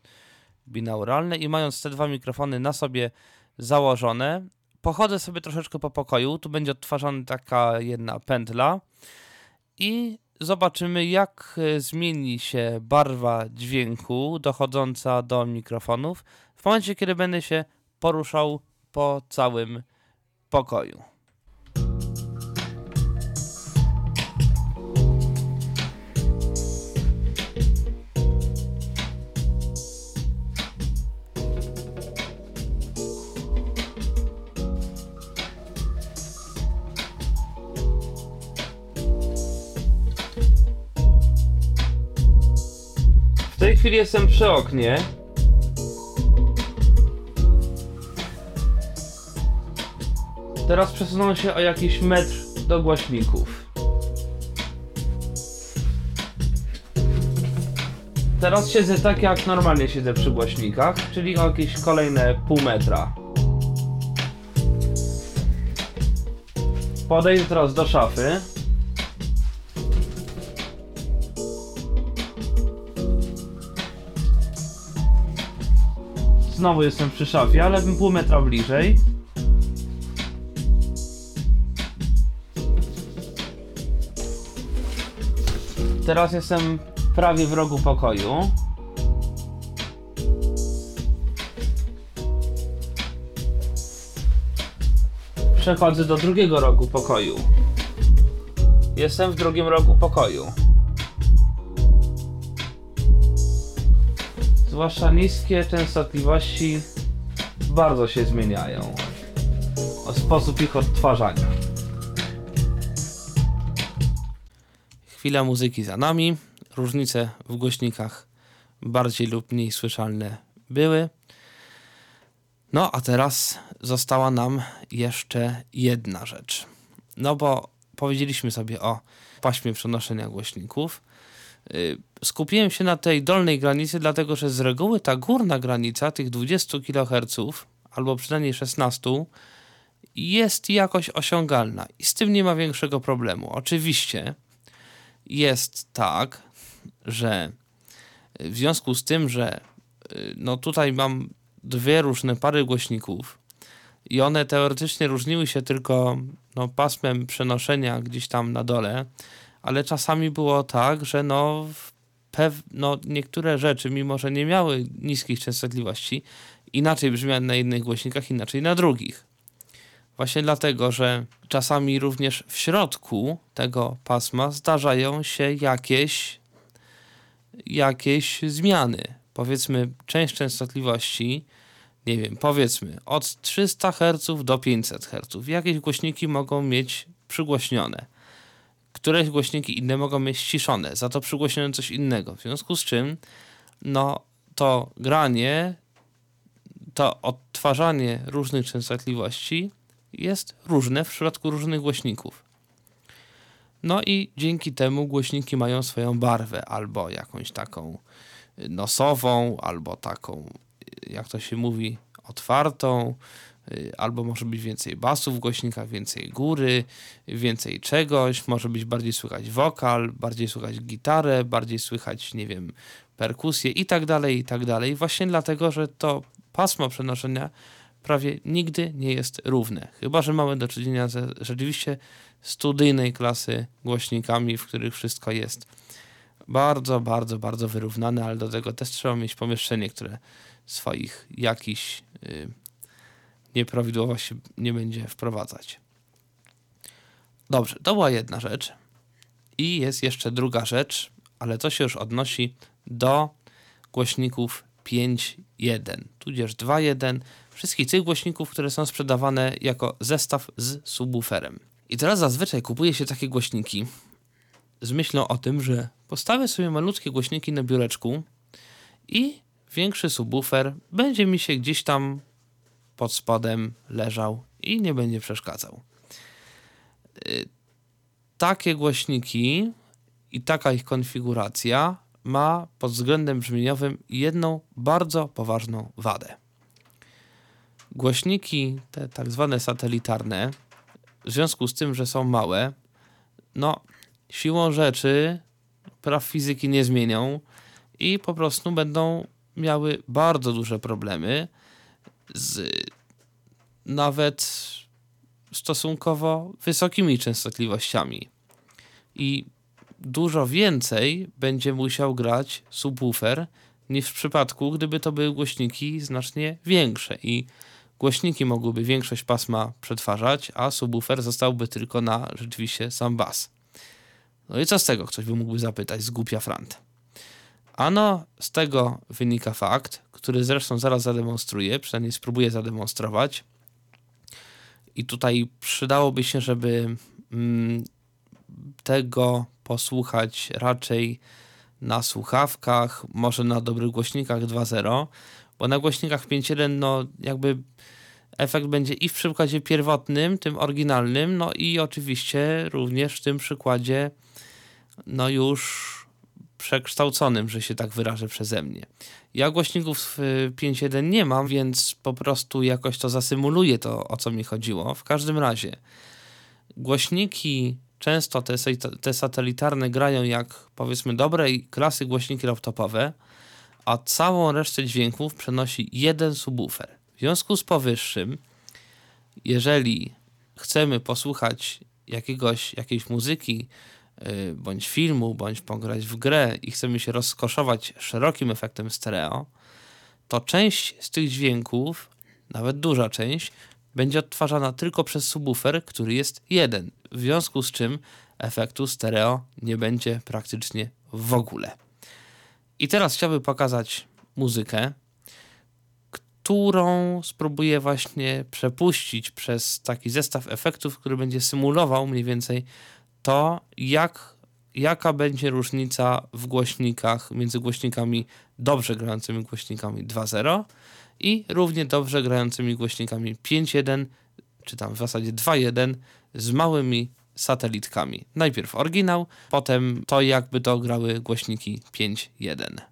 binauralne 0.68 1.38
i 1.38 1.50
mając 1.50 1.82
te 1.82 1.90
dwa 1.90 2.08
mikrofony 2.08 2.60
na 2.60 2.74
sobie 2.74 3.12
założone, 3.58 4.48
pochodzę 4.82 5.20
sobie 5.20 5.42
troszeczkę 5.42 5.80
po 5.80 5.90
pokoju, 5.90 6.38
tu 6.38 6.50
będzie 6.50 6.72
odtwarzana 6.72 7.26
taka 7.26 7.80
jedna 7.80 8.20
pętla 8.20 8.82
i 9.80 10.20
zobaczymy 10.42 11.06
jak 11.06 11.56
y, 11.58 11.82
zmieni 11.82 12.40
się 12.40 12.80
barwa 12.82 13.46
dźwięku 13.50 14.40
dochodząca 14.40 15.22
do 15.22 15.46
mikrofonów 15.46 16.24
w 16.56 16.66
momencie, 16.66 16.96
kiedy 16.96 17.16
będę 17.16 17.42
się 17.42 17.66
poruszał 18.00 18.60
po 18.92 19.22
całym 19.30 19.84
pokoju. 20.50 21.11
Chwili 43.82 43.98
jestem 43.98 44.28
przy 44.28 44.52
oknie. 44.52 44.98
Teraz 50.68 50.92
przesunę 50.92 51.36
się 51.36 51.54
o 51.54 51.60
jakiś 51.60 52.02
metr 52.02 52.34
do 52.68 52.84
głośników. 52.84 53.66
Teraz 58.42 58.70
siedzę 58.70 59.00
tak 59.00 59.22
jak 59.22 59.48
normalnie 59.48 59.88
siedzę 59.88 60.14
przy 60.14 60.32
głośnikach, 60.32 60.96
czyli 61.12 61.38
o 61.38 61.48
jakieś 61.48 61.82
kolejne 61.82 62.36
pół 62.48 62.62
metra. 62.62 63.14
Podejdę 67.10 67.46
teraz 67.46 67.74
do 67.74 67.88
szafy. 67.88 68.42
Znowu 76.62 76.84
jestem 76.84 77.10
przy 77.10 77.26
szafie, 77.26 77.64
ale 77.64 77.82
pół 77.82 78.12
metra 78.12 78.42
bliżej. 78.42 78.98
Teraz 86.06 86.34
jestem 86.34 86.80
prawie 87.16 87.48
w 87.48 87.54
rogu 87.54 87.80
pokoju. 87.80 88.52
Przechodzę 95.56 96.06
do 96.06 96.18
drugiego 96.18 96.60
rogu 96.60 96.88
pokoju. 96.88 97.36
Jestem 98.96 99.32
w 99.32 99.36
drugim 99.36 99.68
rogu 99.68 99.96
pokoju. 100.00 100.61
Zwłaszcza 104.82 105.12
niskie 105.12 105.66
częstotliwości 105.66 106.82
bardzo 107.70 108.08
się 108.08 108.26
zmieniają. 108.26 108.96
O 110.06 110.14
sposób 110.14 110.62
ich 110.62 110.76
odtwarzania. 110.76 111.48
Chwila 115.06 115.44
muzyki 115.44 115.84
za 115.84 115.98
nami. 115.98 116.38
Różnice 116.78 117.30
w 117.50 117.56
głośnikach 117.56 118.28
bardziej 118.82 119.28
lub 119.28 119.52
mniej 119.52 119.72
słyszalne 119.72 120.38
były. 120.70 121.10
No 122.74 122.92
a 122.92 123.02
teraz 123.02 123.60
została 123.82 124.32
nam 124.32 124.62
jeszcze 124.92 125.64
jedna 125.74 126.26
rzecz. 126.26 126.66
No 127.18 127.36
bo 127.36 127.70
powiedzieliśmy 127.96 128.52
sobie 128.52 128.82
o 128.82 129.00
paśmie 129.42 129.74
przenoszenia 129.74 130.30
głośników. 130.30 131.02
Y, 131.74 131.98
Skupiłem 132.24 132.72
się 132.72 132.84
na 132.84 132.98
tej 132.98 133.24
dolnej 133.24 133.60
granicy, 133.60 134.00
dlatego 134.00 134.36
że 134.36 134.50
z 134.50 134.60
reguły 134.60 135.00
ta 135.00 135.16
górna 135.16 135.60
granica 135.60 136.12
tych 136.12 136.30
20 136.30 136.78
kHz, 136.80 137.66
albo 137.92 138.16
przynajmniej 138.16 138.54
16, 138.54 139.26
jest 140.16 140.70
jakoś 140.70 141.10
osiągalna 141.10 141.86
i 142.00 142.04
z 142.04 142.14
tym 142.14 142.34
nie 142.34 142.44
ma 142.44 142.56
większego 142.56 143.00
problemu. 143.00 143.50
Oczywiście 143.50 144.36
jest 145.26 145.94
tak, 145.94 146.44
że 147.06 147.52
w 148.40 148.58
związku 148.58 148.96
z 148.96 149.04
tym, 149.04 149.30
że 149.30 149.62
y, 150.12 150.34
no 150.38 150.58
tutaj 150.58 150.94
mam 150.94 151.30
dwie 151.64 152.02
różne 152.02 152.36
pary 152.36 152.66
głośników 152.66 153.40
i 154.10 154.22
one 154.22 154.46
teoretycznie 154.46 155.08
różniły 155.08 155.48
się 155.48 155.62
tylko 155.62 156.18
no, 156.56 156.68
pasmem 156.68 157.28
przenoszenia 157.28 158.02
gdzieś 158.02 158.28
tam 158.28 158.54
na 158.54 158.64
dole, 158.64 159.06
ale 159.62 159.84
czasami 159.84 160.32
było 160.32 160.64
tak, 160.64 161.06
że 161.06 161.24
no, 161.24 161.68
pew, 162.32 162.64
no 162.72 162.98
niektóre 163.06 163.58
rzeczy, 163.58 163.90
mimo 163.90 164.18
że 164.18 164.32
nie 164.32 164.46
miały 164.46 164.86
niskich 165.02 165.40
częstotliwości, 165.40 166.24
inaczej 166.74 167.12
brzmiały 167.12 167.42
na 167.42 167.56
jednych 167.56 167.84
głośnikach, 167.84 168.32
inaczej 168.32 168.62
na 168.62 168.76
drugich. 168.76 169.32
Właśnie 170.18 170.42
dlatego, 170.42 170.92
że 170.92 171.26
czasami 171.48 172.00
również 172.00 172.44
w 172.48 172.58
środku 172.58 173.38
tego 173.54 173.98
pasma 174.04 174.52
zdarzają 174.52 175.24
się 175.24 175.54
jakieś, 175.54 176.40
jakieś 177.66 178.42
zmiany. 178.48 179.04
Powiedzmy, 179.34 179.90
część 180.06 180.36
częstotliwości, 180.36 181.46
nie 182.06 182.18
wiem, 182.18 182.38
powiedzmy 182.38 182.98
od 183.06 183.42
300 183.42 183.92
Hz 183.92 184.44
do 184.44 184.58
500 184.58 185.06
Hz. 185.06 185.48
Jakieś 185.48 185.80
głośniki 185.80 186.28
mogą 186.28 186.62
mieć 186.62 187.08
przygłośnione. 187.28 188.06
Któreś 189.02 189.30
głośniki 189.30 189.80
inne 189.80 189.98
mogą 189.98 190.20
mieć 190.20 190.38
ściszone, 190.38 190.96
za 190.96 191.10
to 191.10 191.22
przygłośnione 191.22 191.74
coś 191.74 191.92
innego. 191.92 192.36
W 192.36 192.42
związku 192.42 192.76
z 192.76 192.84
czym, 192.84 193.18
no, 193.82 194.20
to 194.56 194.90
granie, 194.98 195.76
to 196.94 197.22
odtwarzanie 197.22 198.24
różnych 198.28 198.66
częstotliwości 198.66 199.72
jest 200.14 200.56
różne 200.66 201.04
w 201.06 201.10
przypadku 201.10 201.52
różnych 201.52 201.82
głośników. 201.82 202.44
No 203.84 204.02
i 204.02 204.32
dzięki 204.38 204.74
temu 204.74 205.08
głośniki 205.08 205.58
mają 205.58 205.84
swoją 205.84 206.20
barwę, 206.20 206.66
albo 206.66 207.10
jakąś 207.10 207.52
taką 207.52 207.98
nosową, 208.58 209.58
albo 209.62 209.96
taką, 209.96 210.50
jak 211.08 211.28
to 211.28 211.40
się 211.40 211.56
mówi, 211.56 211.98
otwartą, 212.24 213.10
y, 213.10 213.51
albo 213.98 214.24
może 214.24 214.46
być 214.46 214.62
więcej 214.62 214.96
basu 214.96 215.32
w 215.32 215.40
głośnikach, 215.40 215.90
więcej 215.90 216.30
góry, 216.30 216.84
więcej 217.28 217.80
czegoś, 217.80 218.48
może 218.48 218.70
być 218.70 218.86
bardziej 218.86 219.14
słychać 219.14 219.50
wokal, 219.50 220.12
bardziej 220.14 220.48
słychać 220.48 220.80
gitarę, 220.82 221.44
bardziej 221.44 221.80
słychać, 221.80 222.34
nie 222.34 222.48
wiem, 222.48 222.74
perkusję 223.18 223.72
i 223.72 223.86
tak 223.86 224.06
dalej, 224.06 224.38
i 224.38 224.44
tak 224.44 224.66
dalej. 224.66 224.96
Właśnie 224.96 225.28
dlatego, 225.28 225.72
że 225.72 225.88
to 225.88 226.22
pasmo 226.54 226.90
przenoszenia 226.90 227.50
prawie 228.04 228.40
nigdy 228.46 228.92
nie 228.96 229.14
jest 229.14 229.42
równe. 229.46 229.88
Chyba, 230.00 230.22
że 230.22 230.34
mamy 230.34 230.58
do 230.58 230.68
czynienia 230.68 231.08
ze 231.08 231.28
rzeczywiście 231.42 231.98
studyjnej 232.42 233.14
klasy 233.14 233.66
głośnikami, 233.84 234.58
w 234.58 234.66
których 234.66 234.96
wszystko 234.96 235.32
jest 235.32 235.68
bardzo, 236.48 237.00
bardzo, 237.00 237.40
bardzo 237.40 237.68
wyrównane, 237.68 238.26
ale 238.26 238.36
do 238.36 238.50
tego 238.50 238.74
też 238.74 238.90
trzeba 238.90 239.16
mieć 239.16 239.36
pomieszczenie, 239.36 239.90
które 239.90 240.18
swoich 240.66 241.28
jakichś 241.32 242.04
y, 243.56 243.60
nieprawidłowości 243.60 244.36
nie 244.58 244.74
będzie 244.74 245.08
wprowadzać. 245.08 245.80
Dobrze, 247.50 247.76
to 247.84 247.94
była 247.94 248.10
jedna 248.10 248.40
rzecz. 248.40 248.74
I 249.58 249.80
jest 249.80 250.04
jeszcze 250.04 250.32
druga 250.32 250.66
rzecz, 250.66 251.12
ale 251.40 251.58
to 251.58 251.70
się 251.70 251.84
już 251.84 251.96
odnosi 251.96 252.56
do 252.88 253.30
głośników 253.92 254.64
5.1, 254.86 256.04
tudzież 256.20 256.56
2.1, 256.56 257.20
wszystkich 257.52 257.88
tych 257.88 258.04
głośników, 258.04 258.50
które 258.50 258.70
są 258.72 258.86
sprzedawane 258.86 259.56
jako 259.62 259.98
zestaw 260.00 260.52
z 260.58 260.90
subwooferem. 260.90 261.60
I 261.90 261.98
teraz 261.98 262.20
zazwyczaj 262.20 262.62
kupuje 262.62 262.94
się 262.94 263.06
takie 263.06 263.30
głośniki 263.30 263.86
z 264.82 264.92
myślą 264.92 265.28
o 265.28 265.38
tym, 265.38 265.62
że 265.62 265.90
postawię 266.08 266.48
sobie 266.48 266.72
malutkie 266.72 267.12
głośniki 267.12 267.52
na 267.52 267.64
biureczku 267.64 268.24
i 269.08 269.42
większy 269.76 270.10
subwoofer 270.10 270.76
będzie 270.92 271.26
mi 271.26 271.40
się 271.40 271.56
gdzieś 271.56 271.84
tam 271.84 272.22
pod 273.02 273.14
spodem 273.14 273.74
leżał 273.90 274.44
i 274.64 274.82
nie 274.82 274.94
będzie 274.94 275.20
przeszkadzał. 275.20 275.82
Y, 277.28 277.50
takie 278.38 278.76
głośniki 278.76 279.72
i 280.32 280.42
taka 280.42 280.72
ich 280.72 280.84
konfiguracja 280.84 281.98
ma 282.24 282.68
pod 282.80 282.92
względem 282.92 283.40
brzmieniowym 283.40 284.04
jedną 284.10 284.60
bardzo 284.78 285.28
poważną 285.28 285.92
wadę. 285.98 286.38
Głośniki, 287.92 288.80
te 288.92 289.10
tak 289.10 289.32
zwane 289.32 289.60
satelitarne, 289.60 290.52
w 291.26 291.32
związku 291.32 291.68
z 291.68 291.74
tym, 291.74 291.96
że 291.96 292.06
są 292.06 292.24
małe, 292.24 292.74
no 293.56 293.80
siłą 294.30 294.72
rzeczy 294.72 295.40
praw 296.02 296.24
fizyki 296.24 296.70
nie 296.70 296.86
zmienią 296.86 297.40
i 298.00 298.20
po 298.20 298.34
prostu 298.34 298.72
będą 298.72 299.28
miały 299.58 300.04
bardzo 300.08 300.54
duże 300.54 300.80
problemy 300.80 301.48
z 302.36 302.72
nawet 303.86 304.68
stosunkowo 305.54 306.54
wysokimi 306.66 307.20
częstotliwościami. 307.20 308.30
I 309.16 309.46
dużo 310.00 310.48
więcej 310.48 311.28
będzie 311.38 311.74
musiał 311.74 312.16
grać 312.16 312.64
subwoofer 312.70 313.48
niż 313.90 314.10
w 314.10 314.14
przypadku, 314.14 314.72
gdyby 314.72 315.00
to 315.00 315.12
były 315.12 315.34
głośniki 315.34 316.00
znacznie 316.00 316.58
większe 316.66 317.18
i 317.24 317.46
głośniki 318.00 318.46
mogłyby 318.46 318.84
większość 318.84 319.24
pasma 319.24 319.74
przetwarzać, 319.82 320.52
a 320.56 320.72
subwoofer 320.72 321.22
zostałby 321.22 321.68
tylko 321.68 322.02
na 322.02 322.32
rzeczywiście 322.36 322.92
sam 322.92 323.18
bas. 323.18 323.50
No 324.50 324.60
i 324.60 324.66
co 324.66 324.80
z 324.80 324.86
tego? 324.86 325.06
Ktoś 325.06 325.26
by 325.26 325.36
mógł 325.36 325.58
zapytać, 325.58 326.02
zgłupia 326.04 326.40
frant. 326.40 326.78
Ano, 327.74 328.26
z 328.40 328.52
tego 328.52 329.00
wynika 329.10 329.54
fakt, 329.54 330.02
który 330.22 330.44
zresztą 330.44 330.78
zaraz 330.78 331.02
zademonstruję, 331.02 331.80
przynajmniej 331.80 332.12
spróbuję 332.12 332.52
zademonstrować. 332.52 333.44
I 334.96 335.06
tutaj 335.06 335.48
przydałoby 335.60 336.24
się, 336.24 336.42
żeby 336.42 336.96
mm, 337.32 337.84
tego 338.84 339.46
posłuchać 339.64 340.50
raczej 340.56 341.20
na 341.82 342.04
słuchawkach, 342.04 343.06
może 343.14 343.44
na 343.44 343.62
dobrych 343.62 343.92
głośnikach 343.92 344.42
2.0, 344.42 345.08
bo 345.60 345.68
na 345.68 345.80
głośnikach 345.80 346.28
5.1 346.28 346.70
no 346.70 347.06
jakby 347.20 347.58
efekt 348.38 348.68
będzie 348.68 348.94
i 348.94 349.10
w 349.10 349.14
przykładzie 349.14 349.62
pierwotnym, 349.62 350.38
tym 350.38 350.58
oryginalnym, 350.58 351.38
no 351.38 351.52
i 351.54 351.80
oczywiście 351.80 352.70
również 352.70 353.20
w 353.20 353.24
tym 353.24 353.38
przykładzie 353.38 354.12
no 355.08 355.30
już 355.30 356.01
przekształconym, 356.62 357.50
że 357.50 357.62
się 357.62 357.76
tak 357.76 357.90
wyrażę 357.90 358.28
przeze 358.28 358.64
mnie. 358.64 358.86
Ja 359.34 359.52
głośników 359.52 360.18
5.1 360.56 361.04
nie 361.04 361.26
mam, 361.26 361.48
więc 361.48 361.96
po 362.04 362.14
prostu 362.14 362.64
jakoś 362.64 362.98
to 362.98 363.10
zasymuluję 363.10 363.80
to, 363.80 364.08
o 364.08 364.18
co 364.18 364.32
mi 364.32 364.44
chodziło. 364.44 364.96
W 364.96 365.04
każdym 365.04 365.38
razie 365.38 365.76
głośniki 366.78 367.78
często 368.00 368.42
te, 368.42 368.56
te 369.02 369.14
satelitarne 369.14 369.90
grają 369.90 370.24
jak 370.24 370.48
powiedzmy 370.76 371.16
dobrej 371.16 371.68
klasy 371.72 372.06
głośniki 372.06 372.48
laptopowe, 372.48 373.14
a 373.86 373.98
całą 373.98 374.52
resztę 374.52 374.86
dźwięków 374.86 375.36
przenosi 375.36 375.90
jeden 375.92 376.36
subwoofer. 376.36 376.90
W 377.16 377.20
związku 377.20 377.58
z 377.58 377.64
powyższym, 377.64 378.38
jeżeli 379.46 380.14
chcemy 380.58 381.00
posłuchać 381.00 381.80
jakiegoś, 382.08 382.74
jakiejś 382.74 383.10
muzyki, 383.10 383.68
Y, 383.68 384.01
bądź 384.56 384.88
filmu, 384.88 385.36
bądź 385.36 385.62
pograć 385.62 386.06
w 386.06 386.16
grę 386.16 386.58
i 386.62 386.72
chcemy 386.72 387.00
się 387.00 387.12
rozkoszować 387.12 387.94
szerokim 388.00 388.52
efektem 388.52 388.90
stereo, 388.90 389.46
to 390.28 390.40
część 390.40 390.96
z 391.00 391.10
tych 391.10 391.30
dźwięków, 391.30 392.10
nawet 392.50 392.80
duża 392.80 393.10
część, 393.10 393.52
będzie 393.96 394.20
odtwarzana 394.20 394.74
tylko 394.74 395.04
przez 395.04 395.28
subwoofer, 395.28 395.86
który 395.86 396.14
jest 396.14 396.42
jeden, 396.50 396.92
w 397.12 397.20
związku 397.20 397.64
z 397.64 397.72
czym 397.72 398.00
efektu 398.40 398.88
stereo 398.88 399.42
nie 399.62 399.78
będzie 399.78 400.22
praktycznie 400.26 400.90
w 401.14 401.34
ogóle. 401.34 401.78
I 402.80 402.88
teraz 402.88 403.16
chciałbym 403.16 403.42
pokazać 403.42 404.08
muzykę, 404.36 404.92
którą 406.12 407.22
spróbuję 407.24 407.80
właśnie 407.80 408.46
przepuścić 408.52 409.32
przez 409.32 409.82
taki 409.82 410.10
zestaw 410.10 410.48
efektów, 410.48 411.00
który 411.00 411.18
będzie 411.18 411.42
symulował 411.42 412.08
mniej 412.08 412.24
więcej 412.24 412.66
to, 413.22 413.62
jak, 413.78 414.36
jaka 414.76 415.14
będzie 415.14 415.50
różnica 415.50 416.28
w 416.34 416.48
głośnikach 416.48 417.32
między 417.32 417.60
głośnikami 417.60 418.26
dobrze 418.60 418.96
grającymi 418.96 419.44
głośnikami 419.44 420.08
2.0 420.08 420.64
i 421.20 421.46
równie 421.50 421.86
dobrze 421.86 422.24
grającymi 422.24 422.76
głośnikami 422.76 423.36
5.1, 423.36 424.06
czy 424.66 424.78
tam 424.78 424.94
w 424.94 424.98
zasadzie 424.98 425.34
2.1 425.34 425.96
z 426.34 426.52
małymi 426.52 427.12
satelitkami. 427.36 428.26
Najpierw 428.36 428.76
oryginał, 428.76 429.28
potem 429.52 430.04
to, 430.08 430.22
jakby 430.22 430.62
to 430.62 430.80
grały 430.80 431.20
głośniki 431.20 431.82
5.1. 431.94 432.92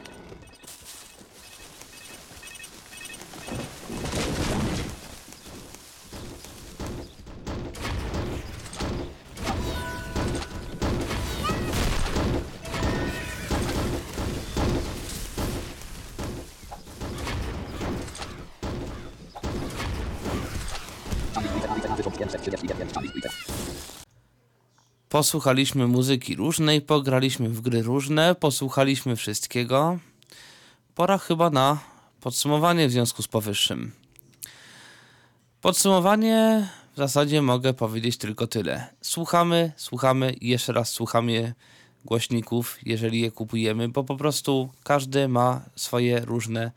Posłuchaliśmy 25.11 25.87
muzyki 25.87 26.35
różnej, 26.35 26.81
pograliśmy 26.81 27.49
w 27.49 27.61
gry 27.61 27.81
różne, 27.81 28.35
posłuchaliśmy 28.35 29.15
wszystkiego. 29.15 29.99
Pora 30.95 31.17
chyba 31.17 31.49
na 31.49 31.79
podsumowanie 32.21 32.87
w 32.87 32.91
związku 32.91 33.23
z 33.23 33.27
powyższym. 33.27 33.91
Podsumowanie 35.61 36.67
w 36.93 36.97
zasadzie 36.97 37.41
mogę 37.41 37.73
powiedzieć 37.73 38.17
tylko 38.17 38.47
tyle. 38.47 38.87
Słuchamy, 39.01 39.71
słuchamy 39.77 40.33
i 40.33 40.47
jeszcze 40.47 40.73
raz 40.73 40.89
słuchamy 40.89 41.53
głośników, 42.05 42.77
jeżeli 42.85 43.21
je 43.21 43.31
kupujemy, 43.31 43.89
bo 43.89 44.03
po 44.03 44.15
prostu 44.15 44.69
każdy 44.83 45.27
ma 45.27 45.61
swoje 45.75 46.19
różne 46.19 46.71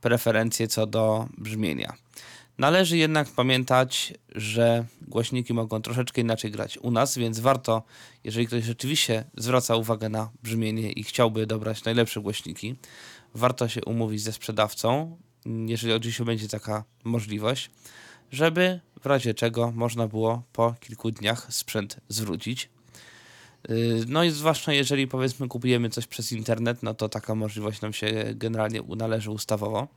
preferencje 0.00 0.68
co 0.68 0.86
do 0.86 1.28
brzmienia. 1.38 1.92
Należy 2.58 2.96
jednak 2.96 3.28
pamiętać, 3.28 4.14
że 4.34 4.84
głośniki 5.08 5.54
mogą 5.54 5.82
troszeczkę 5.82 6.20
inaczej 6.20 6.50
grać 6.50 6.78
u 6.78 6.90
nas, 6.90 7.18
więc 7.18 7.40
warto, 7.40 7.82
jeżeli 8.24 8.46
ktoś 8.46 8.64
rzeczywiście 8.64 9.24
zwraca 9.36 9.76
uwagę 9.76 10.08
na 10.08 10.30
brzmienie 10.42 10.92
i 10.92 11.04
chciałby 11.04 11.46
dobrać 11.46 11.84
najlepsze 11.84 12.20
głośniki, 12.20 12.74
warto 13.34 13.68
się 13.68 13.84
umówić 13.84 14.22
ze 14.22 14.32
sprzedawcą, 14.32 15.16
jeżeli 15.66 15.92
oczywiście 15.92 16.24
będzie 16.24 16.48
taka 16.48 16.84
możliwość, 17.04 17.70
żeby 18.30 18.80
w 19.00 19.06
razie 19.06 19.34
czego 19.34 19.72
można 19.72 20.08
było 20.08 20.42
po 20.52 20.74
kilku 20.80 21.10
dniach 21.10 21.46
sprzęt 21.50 21.96
zwrócić. 22.08 22.68
Yy, 23.68 24.04
No 24.08 24.24
i 24.24 24.30
zwłaszcza 24.30 24.72
jeżeli 24.72 25.08
powiedzmy 25.08 25.48
kupujemy 25.48 25.90
coś 25.90 26.06
przez 26.06 26.32
internet, 26.32 26.82
no 26.82 26.94
to 26.94 27.08
taka 27.08 27.34
możliwość 27.34 27.80
nam 27.80 27.92
się 27.92 28.24
generalnie 28.34 28.82
należy 28.96 29.30
ustawowo 29.30 29.88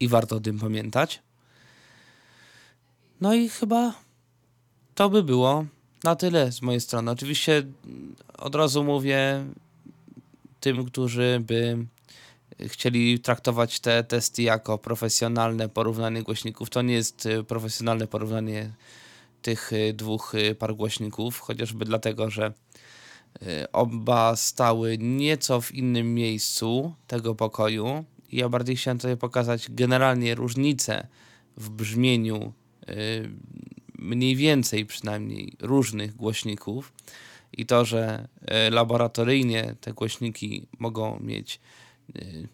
i 0.00 0.08
warto 0.08 0.36
o 0.36 0.40
tym 0.40 0.58
pamiętać. 0.58 1.22
No 3.20 3.34
i 3.34 3.48
chyba 3.48 3.94
to 4.94 5.10
by 5.10 5.22
było 5.22 5.64
na 6.04 6.16
tyle 6.16 6.52
z 6.52 6.62
mojej 6.62 6.80
strony. 6.80 7.10
Oczywiście 7.10 7.62
od 8.38 8.54
razu 8.54 8.84
mówię 8.84 9.44
tym, 10.60 10.84
którzy 10.84 11.42
by 11.46 11.86
chcieli 12.66 13.20
traktować 13.20 13.80
te 13.80 14.04
testy 14.04 14.42
jako 14.42 14.78
profesjonalne 14.78 15.68
porównanie 15.68 16.22
głośników. 16.22 16.70
To 16.70 16.82
nie 16.82 16.94
jest 16.94 17.26
y, 17.26 17.44
profesjonalne 17.44 18.06
porównanie 18.06 18.72
tych 19.42 19.72
y, 19.72 19.92
dwóch 19.92 20.34
y, 20.34 20.54
par 20.54 20.74
głośników, 20.74 21.40
chociażby 21.40 21.84
dlatego, 21.84 22.30
że 22.30 22.52
oba 23.72 24.36
stały 24.36 24.98
nieco 24.98 25.60
w 25.60 25.74
innym 25.74 26.14
miejscu 26.14 26.94
tego 27.06 27.34
pokoju. 27.34 28.04
Ja 28.32 28.48
bardziej 28.48 28.76
chciałem 28.76 28.98
tutaj 28.98 29.16
pokazać 29.16 29.66
generalnie 29.70 30.34
różnice 30.34 31.06
w 31.56 31.70
brzmieniu 31.70 32.52
y, 32.88 33.30
mniej 33.98 34.36
więcej 34.36 34.86
przynajmniej 34.86 35.52
różnych 35.60 36.16
głośników 36.16 36.92
i 37.52 37.66
to, 37.66 37.84
że 37.84 38.28
y, 38.68 38.70
laboratoryjnie 38.70 39.74
te 39.80 39.92
głośniki 39.92 40.66
mogą 40.78 41.20
mieć 41.20 41.60
y, 42.16 42.48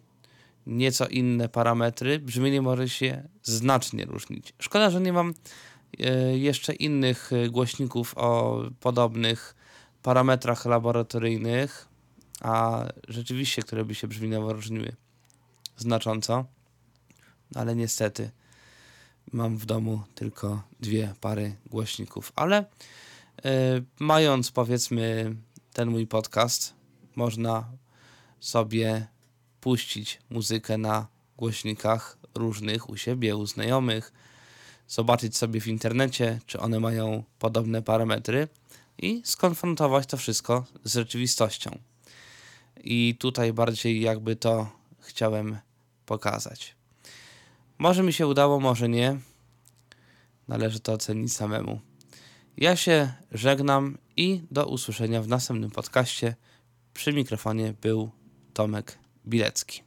nieco 0.66 1.06
inne 1.06 1.48
parametry, 1.48 2.18
brzmienie 2.18 2.62
może 2.62 2.88
się 2.88 3.28
znacznie 3.42 4.04
różnić. 4.04 4.54
Szkoda, 4.58 4.90
że 4.90 5.00
nie 5.00 5.12
mam 5.12 5.34
jeszcze 6.34 6.74
innych 6.74 7.30
głośników 7.50 8.14
o 8.16 8.62
podobnych 8.80 9.54
parametrach 10.02 10.64
laboratoryjnych, 10.66 11.88
a 12.40 12.84
rzeczywiście, 13.08 13.62
które 13.62 13.84
by 13.84 13.94
się 13.94 14.08
brzmieniowo 14.08 14.52
różniły 14.52 14.96
znacząco, 15.76 16.44
ale 17.54 17.76
niestety 17.76 18.30
mam 19.32 19.56
w 19.56 19.66
domu 19.66 20.02
tylko 20.14 20.62
dwie 20.80 21.14
pary 21.20 21.56
głośników. 21.66 22.32
Ale 22.36 22.64
y, 22.64 22.64
mając 24.00 24.50
powiedzmy 24.50 25.34
ten 25.72 25.90
mój 25.90 26.06
podcast, 26.06 26.74
można 27.16 27.68
sobie 28.40 29.06
puścić 29.60 30.18
muzykę 30.30 30.78
na 30.78 31.06
głośnikach 31.36 32.18
różnych 32.34 32.90
u 32.90 32.96
siebie, 32.96 33.36
u 33.36 33.46
znajomych, 33.46 34.12
zobaczyć 34.88 35.36
sobie 35.36 35.60
w 35.60 35.68
internecie, 35.68 36.40
czy 36.46 36.60
one 36.60 36.80
mają 36.80 37.24
podobne 37.38 37.82
parametry 37.82 38.48
i 38.98 39.22
skonfrontować 39.24 40.06
to 40.06 40.16
wszystko 40.16 40.64
z 40.84 40.94
rzeczywistością. 40.94 41.78
I 42.84 43.16
tutaj 43.18 43.52
bardziej 43.52 44.00
jakby 44.00 44.36
to 44.36 44.70
chciałem 45.04 45.58
pokazać. 46.06 46.76
Może 47.78 48.02
mi 48.02 48.12
się 48.12 48.26
udało, 48.26 48.60
może 48.60 48.88
nie. 48.88 49.16
Należy 50.48 50.80
to 50.80 50.92
ocenić 50.92 51.32
samemu. 51.32 51.80
Ja 52.56 52.76
się 52.76 53.12
żegnam 53.32 53.98
i 54.16 54.42
do 54.50 54.66
usłyszenia 54.66 55.22
w 55.22 55.28
następnym 55.28 55.70
podcaście. 55.70 56.36
Przy 56.94 57.12
mikrofonie 57.12 57.74
był 57.80 58.10
Tomek 58.52 58.98
Bilecki. 59.26 59.82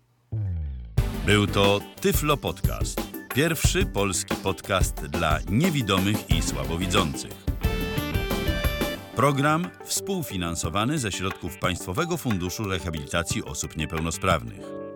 Był 1.26 1.48
to 1.48 1.80
Tyflo 2.02 2.38
Podcast. 2.38 3.02
Pierwszy 3.36 3.86
polski 3.86 4.36
podcast 4.36 4.96
dla 4.96 5.40
niewidomych 5.50 6.30
i 6.30 6.42
słabowidzących. 6.42 7.32
Program 9.16 9.70
współfinansowany 9.86 11.00
ze 11.00 11.12
środków 11.12 11.58
Państwowego 11.58 12.18
Funduszu 12.18 12.64
Rehabilitacji 12.64 13.44
Osób 13.44 13.78
Niepełnosprawnych. 13.78 14.87